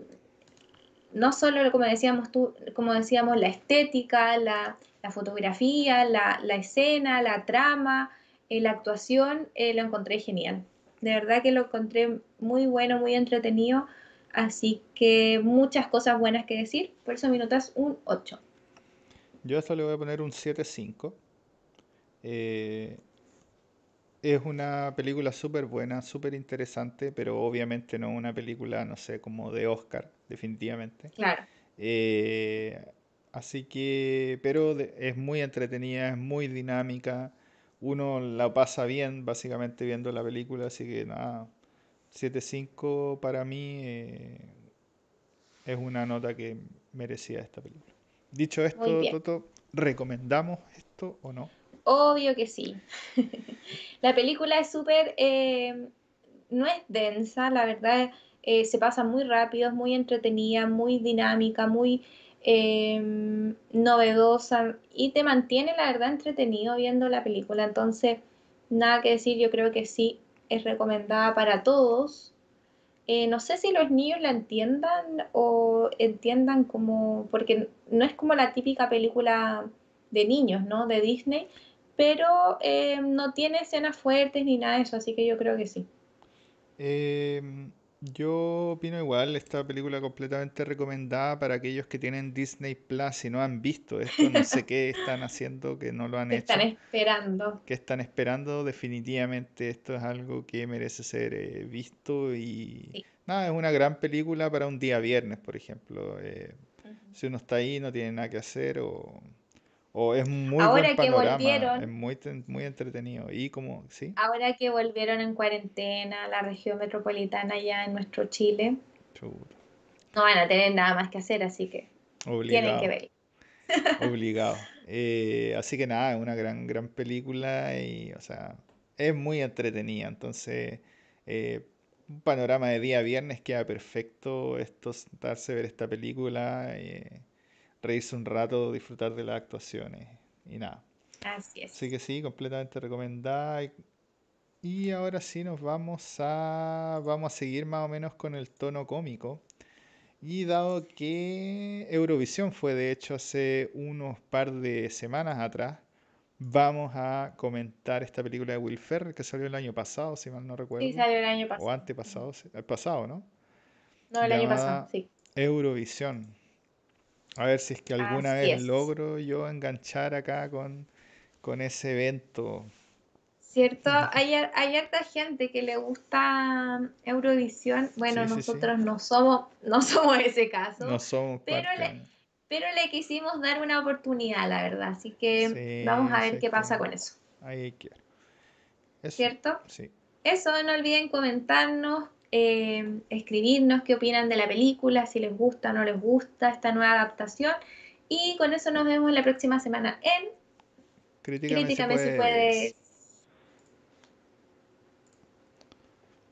no 1.13 1.33
solo, 1.33 1.71
como 1.73 1.85
decíamos 1.85 2.31
tú, 2.31 2.55
como 2.75 2.95
decíamos, 2.95 3.39
la 3.39 3.49
estética, 3.49 4.37
la, 4.39 4.77
la 5.03 5.11
fotografía, 5.11 6.05
la, 6.05 6.41
la 6.43 6.57
escena, 6.57 7.23
la 7.23 7.45
trama, 7.45 8.11
eh, 8.49 8.61
la 8.61 8.71
actuación, 8.73 9.49
eh, 9.55 9.75
lo 9.75 9.83
encontré 9.83 10.19
genial. 10.21 10.65
De 11.01 11.15
verdad 11.15 11.43
que 11.43 11.53
lo 11.53 11.65
encontré 11.65 12.19
muy 12.39 12.67
bueno, 12.67 12.99
muy 12.99 13.15
entretenido. 13.15 13.87
Así 14.33 14.83
que 14.95 15.41
muchas 15.43 15.89
cosas 15.89 16.19
buenas 16.19 16.47
que 16.47 16.57
decir. 16.57 16.95
Por 17.05 17.15
eso 17.15 17.29
mi 17.29 17.39
nota 17.39 17.57
es 17.57 17.73
un 17.75 17.99
8. 18.05 18.39
Yo 19.43 19.57
a 19.57 19.61
esto 19.61 19.75
le 19.75 19.83
voy 19.83 19.95
a 19.95 19.99
poner 19.99 20.21
un 20.21 20.31
7.5. 20.31 21.13
Eh, 22.23 22.99
es 24.23 24.43
una 24.45 24.95
película 24.97 25.33
súper 25.33 25.65
buena, 25.67 26.03
súper 26.03 26.35
interesante, 26.35 27.13
pero 27.13 27.41
obviamente 27.41 27.99
no 27.99 28.11
una 28.11 28.35
película, 28.35 28.85
no 28.85 28.97
sé, 28.97 29.21
como 29.21 29.51
de 29.51 29.67
Oscar, 29.67 30.11
definitivamente. 30.29 31.11
Claro. 31.11 31.43
Eh, 31.79 32.85
así 33.33 33.65
que, 33.65 34.39
pero 34.43 34.79
es 34.79 35.17
muy 35.17 35.41
entretenida, 35.41 36.11
es 36.11 36.17
muy 36.19 36.49
dinámica. 36.49 37.33
Uno 37.81 38.21
la 38.21 38.53
pasa 38.53 38.85
bien, 38.85 39.25
básicamente, 39.25 39.87
viendo 39.87 40.13
la 40.13 40.23
película, 40.23 40.67
así 40.67 40.85
que 40.85 41.07
nada, 41.07 41.49
7.5 42.13 43.21
para 43.21 43.45
mí 43.45 43.81
eh, 43.83 44.39
es 45.65 45.79
una 45.79 46.05
nota 46.05 46.37
que 46.37 46.59
merecía 46.93 47.41
esta 47.41 47.63
película. 47.63 47.95
Dicho 48.33 48.65
esto. 48.65 49.01
Toto, 49.11 49.49
¿recomendamos 49.73 50.59
esto 50.77 51.19
o 51.23 51.33
no? 51.33 51.49
Obvio 51.85 52.35
que 52.35 52.47
sí. 52.47 52.77
La 54.03 54.15
película 54.15 54.59
es 54.59 54.71
súper, 54.71 55.15
eh, 55.17 55.89
no 56.51 56.67
es 56.67 56.83
densa, 56.89 57.51
la 57.51 57.67
verdad, 57.67 58.11
eh, 58.43 58.65
se 58.65 58.79
pasa 58.79 59.05
muy 59.05 59.25
rápido, 59.25 59.69
es 59.69 59.75
muy 59.75 59.95
entretenida, 59.95 60.67
muy 60.67 60.99
dinámica, 60.99 61.67
muy 61.67 62.03
eh, 62.43 63.55
novedosa 63.73 64.77
y 64.95 65.11
te 65.11 65.23
mantiene, 65.23 65.75
la 65.77 65.93
verdad, 65.93 66.13
entretenido 66.13 66.77
viendo 66.77 67.09
la 67.09 67.23
película. 67.23 67.65
Entonces, 67.65 68.19
nada 68.71 69.03
que 69.03 69.11
decir, 69.11 69.39
yo 69.39 69.51
creo 69.51 69.73
que 69.73 69.85
sí 69.85 70.21
es 70.49 70.65
recomendada 70.65 71.35
para 71.35 71.63
todos. 71.63 72.33
Eh, 73.07 73.27
no 73.27 73.41
sé 73.41 73.57
si 73.57 73.73
los 73.73 73.91
niños 73.91 74.21
la 74.21 74.31
entiendan 74.31 75.27
o 75.33 75.91
entiendan 75.99 76.65
como, 76.65 77.29
porque 77.31 77.69
no 77.91 78.05
es 78.05 78.15
como 78.15 78.35
la 78.35 78.55
típica 78.55 78.89
película 78.89 79.69
de 80.11 80.25
niños, 80.25 80.65
¿no? 80.65 80.87
De 80.87 81.01
Disney, 81.01 81.49
pero 82.01 82.57
eh, 82.63 82.99
no 83.03 83.35
tiene 83.35 83.59
escenas 83.61 83.95
fuertes 83.97 84.43
ni 84.47 84.57
nada 84.57 84.77
de 84.77 84.83
eso, 84.85 84.97
así 84.97 85.15
que 85.15 85.27
yo 85.27 85.37
creo 85.37 85.57
que 85.59 85.67
sí. 85.67 85.87
Em, 86.79 87.73
yo 88.01 88.71
opino 88.73 88.99
igual, 88.99 89.37
esta 89.37 89.67
película 89.67 90.01
completamente 90.01 90.65
recomendada 90.65 91.39
para 91.39 91.55
aquellos 91.55 91.87
que 91.87 91.99
tienen 91.99 92.33
Disney 92.33 92.75
Plus 92.75 93.25
y 93.25 93.31
no 93.31 93.43
han 93.43 93.61
visto 93.61 94.01
esto, 94.01 94.31
no 94.31 94.43
sé 94.43 94.65
qué 94.67 94.89
están 94.91 95.23
haciendo, 95.23 95.79
que 95.79 95.93
no 95.93 96.09
lo 96.09 96.19
han 96.19 96.33
están 96.33 96.61
hecho, 96.61 96.61
esperando. 96.63 97.63
que 97.67 97.75
están 97.75 98.01
esperando, 98.01 98.65
definitivamente 98.65 99.71
esto 99.71 99.95
es 99.97 100.03
algo 100.03 100.47
que 100.47 100.67
merece 100.67 101.03
ser 101.05 101.35
eh, 101.35 101.65
visto 101.67 102.35
y 102.35 102.91
Sí. 102.93 103.05
nada, 103.27 103.47
es 103.47 103.53
una 103.53 103.71
gran 103.73 104.01
película 104.01 104.51
para 104.51 104.67
un 104.67 104.79
día 104.79 104.99
viernes, 105.01 105.39
por 105.39 105.57
ejemplo. 105.57 106.19
eh, 106.21 106.57
Ujú. 106.85 106.95
si 107.13 107.27
uno 107.27 107.39
está 107.39 107.57
ahí, 107.57 107.81
no 107.81 107.93
tiene 107.93 108.13
nada 108.13 108.31
que 108.31 108.39
hacer 108.39 108.79
o, 108.81 109.23
o 109.93 110.15
es 110.15 110.29
muy 110.29 110.49
buen 110.51 110.61
Ahora 110.61 110.91
que 110.91 110.97
panorama, 110.97 111.33
es 111.33 111.39
volvieron, 111.39 111.93
muy, 111.93 112.19
muy 112.47 112.65
entretenido 112.65 113.31
y 113.33 113.51
como, 113.51 113.85
¿sí? 113.89 114.13
ahora 114.17 114.55
que 114.57 114.71
volvieron 114.71 115.21
en 115.21 115.35
cuarentena 115.35 116.25
a 116.25 116.29
la 116.29 116.43
región 116.43 116.79
metropolitana 116.79 117.61
ya 117.61 117.85
en 117.85 117.95
nuestro 117.95 118.27
Chile, 118.27 118.77
Chuta, 119.15 119.55
no 120.15 120.23
van 120.23 120.39
a 120.39 120.49
tener 120.49 120.75
nada 120.75 120.95
más 120.95 121.11
que 121.11 121.19
hacer, 121.19 121.43
así 121.43 121.69
que 121.69 121.89
tienen 122.49 122.79
que 122.79 122.89
obligado. 122.89 122.89
verlo. 122.89 123.11
Obligado. 124.01 124.57
Eh, 124.93 125.55
así 125.57 125.79
que 125.79 125.87
nada, 125.87 126.15
es 126.15 126.21
una 126.21 126.35
gran, 126.35 126.67
gran 126.67 126.89
película 126.89 127.79
y, 127.79 128.13
o 128.15 128.21
sea, 128.21 128.57
es 128.97 129.15
muy 129.15 129.41
entretenida. 129.41 130.09
Entonces, 130.09 130.81
eh, 131.27 131.65
un 132.09 132.21
panorama 132.23 132.69
de 132.71 132.81
día 132.81 133.01
viernes 133.03 133.41
queda 133.41 133.65
perfecto 133.65 134.59
esto, 134.59 134.93
sentarse, 134.93 135.55
ver 135.55 135.65
esta 135.65 135.87
película, 135.87 136.77
eh, 136.77 137.23
reírse 137.83 138.17
un 138.17 138.25
rato, 138.25 138.73
disfrutar 138.73 139.15
de 139.15 139.25
las 139.25 139.37
actuaciones 139.37 140.09
y 140.47 140.59
nada. 140.59 140.83
Así 141.25 141.63
es. 141.63 141.73
Así 141.73 141.91
que 141.91 141.99
sí, 141.99 142.23
completamente 142.23 142.81
recomendada. 142.81 143.63
Y, 143.65 143.73
y 144.63 144.91
ahora 144.91 145.21
sí 145.21 145.45
nos 145.45 145.61
vamos 145.61 146.17
a, 146.19 147.01
vamos 147.05 147.33
a 147.33 147.37
seguir 147.37 147.67
más 147.67 147.85
o 147.85 147.89
menos 147.89 148.15
con 148.15 148.35
el 148.35 148.51
tono 148.51 148.87
cómico. 148.87 149.43
Y 150.23 150.45
dado 150.45 150.87
que 150.87 151.87
Eurovisión 151.91 152.53
fue 152.53 152.75
de 152.75 152.91
hecho 152.91 153.15
hace 153.15 153.71
unos 153.73 154.19
par 154.21 154.53
de 154.53 154.91
semanas 154.91 155.39
atrás, 155.39 155.79
vamos 156.39 156.93
a 156.95 157.33
comentar 157.37 158.03
esta 158.03 158.23
película 158.23 158.53
de 158.53 158.59
Will 158.59 158.79
Ferrell 158.79 159.15
que 159.15 159.25
salió 159.25 159.47
el 159.47 159.55
año 159.55 159.73
pasado, 159.73 160.17
si 160.17 160.31
mal 160.31 160.47
no 160.47 160.57
recuerdo. 160.57 160.87
Sí, 160.87 160.93
salió 160.93 161.19
el 161.19 161.25
año 161.25 161.49
pasado. 161.49 161.67
O 161.67 161.71
antepasado, 161.71 162.33
el 162.53 162.65
pasado, 162.65 163.07
¿no? 163.07 163.23
No, 164.11 164.23
el 164.23 164.33
año 164.33 164.49
pasado, 164.49 164.89
sí. 164.91 165.09
Eurovisión. 165.37 166.35
A 167.41 167.47
ver 167.47 167.59
si 167.59 167.73
es 167.73 167.81
que 167.81 167.95
alguna 167.95 168.35
Así 168.35 168.51
vez 168.51 168.61
es. 168.61 168.67
logro 168.67 169.19
yo 169.19 169.49
enganchar 169.49 170.15
acá 170.15 170.51
con, 170.51 170.87
con 171.41 171.63
ese 171.63 171.93
evento. 171.93 172.67
¿Cierto? 173.41 173.91
Hay, 174.13 174.35
hay 174.35 174.77
harta 174.77 174.99
gente 175.05 175.51
que 175.51 175.63
le 175.63 175.79
gusta 175.79 176.83
Eurovisión. 177.03 177.91
Bueno, 177.97 178.25
Sí, 178.25 178.29
sí, 178.29 178.35
sí. 178.35 178.37
nosotros 178.53 178.79
no 178.79 178.99
somos, 178.99 179.47
no 179.63 179.81
somos 179.81 180.19
ese 180.19 180.51
caso, 180.51 180.87
No 180.87 180.99
somos 180.99 181.41
pero 181.47 181.63
parte. 181.63 181.95
le- 181.95 182.03
pero 182.49 182.67
le 182.75 182.91
quisimos 182.91 183.41
dar 183.41 183.63
una 183.63 183.81
oportunidad, 183.81 184.47
la 184.47 184.63
verdad. 184.63 184.89
Así 184.89 185.13
que 185.13 185.83
vamos 185.87 186.13
a 186.13 186.21
ver 186.21 186.39
qué 186.41 186.51
pasa 186.51 186.77
con 186.77 186.93
eso. 186.93 187.15
Ahí. 187.41 187.75
Eso, 189.03 189.17
¿Cierto? 189.17 189.61
Sí. 189.67 189.91
Eso, 190.25 190.63
no 190.63 190.73
olviden 190.73 191.09
comentarnos, 191.09 192.11
eh, 192.33 193.01
escribirnos 193.11 193.83
qué 193.83 193.95
opinan 193.95 194.29
de 194.29 194.37
la 194.37 194.49
película, 194.49 195.07
si 195.07 195.19
les 195.19 195.37
gusta 195.37 195.71
o 195.71 195.73
no 195.73 195.85
les 195.85 196.01
gusta 196.01 196.51
esta 196.51 196.73
nueva 196.73 196.93
adaptación. 196.93 197.53
Y 198.09 198.37
con 198.39 198.53
eso 198.53 198.71
nos 198.71 198.85
vemos 198.85 199.13
la 199.13 199.23
próxima 199.23 199.61
semana 199.61 200.01
en 200.03 200.29
Críticame, 201.23 201.65
Críticame 201.65 201.99
si 201.99 202.11
puedes. 202.17 202.75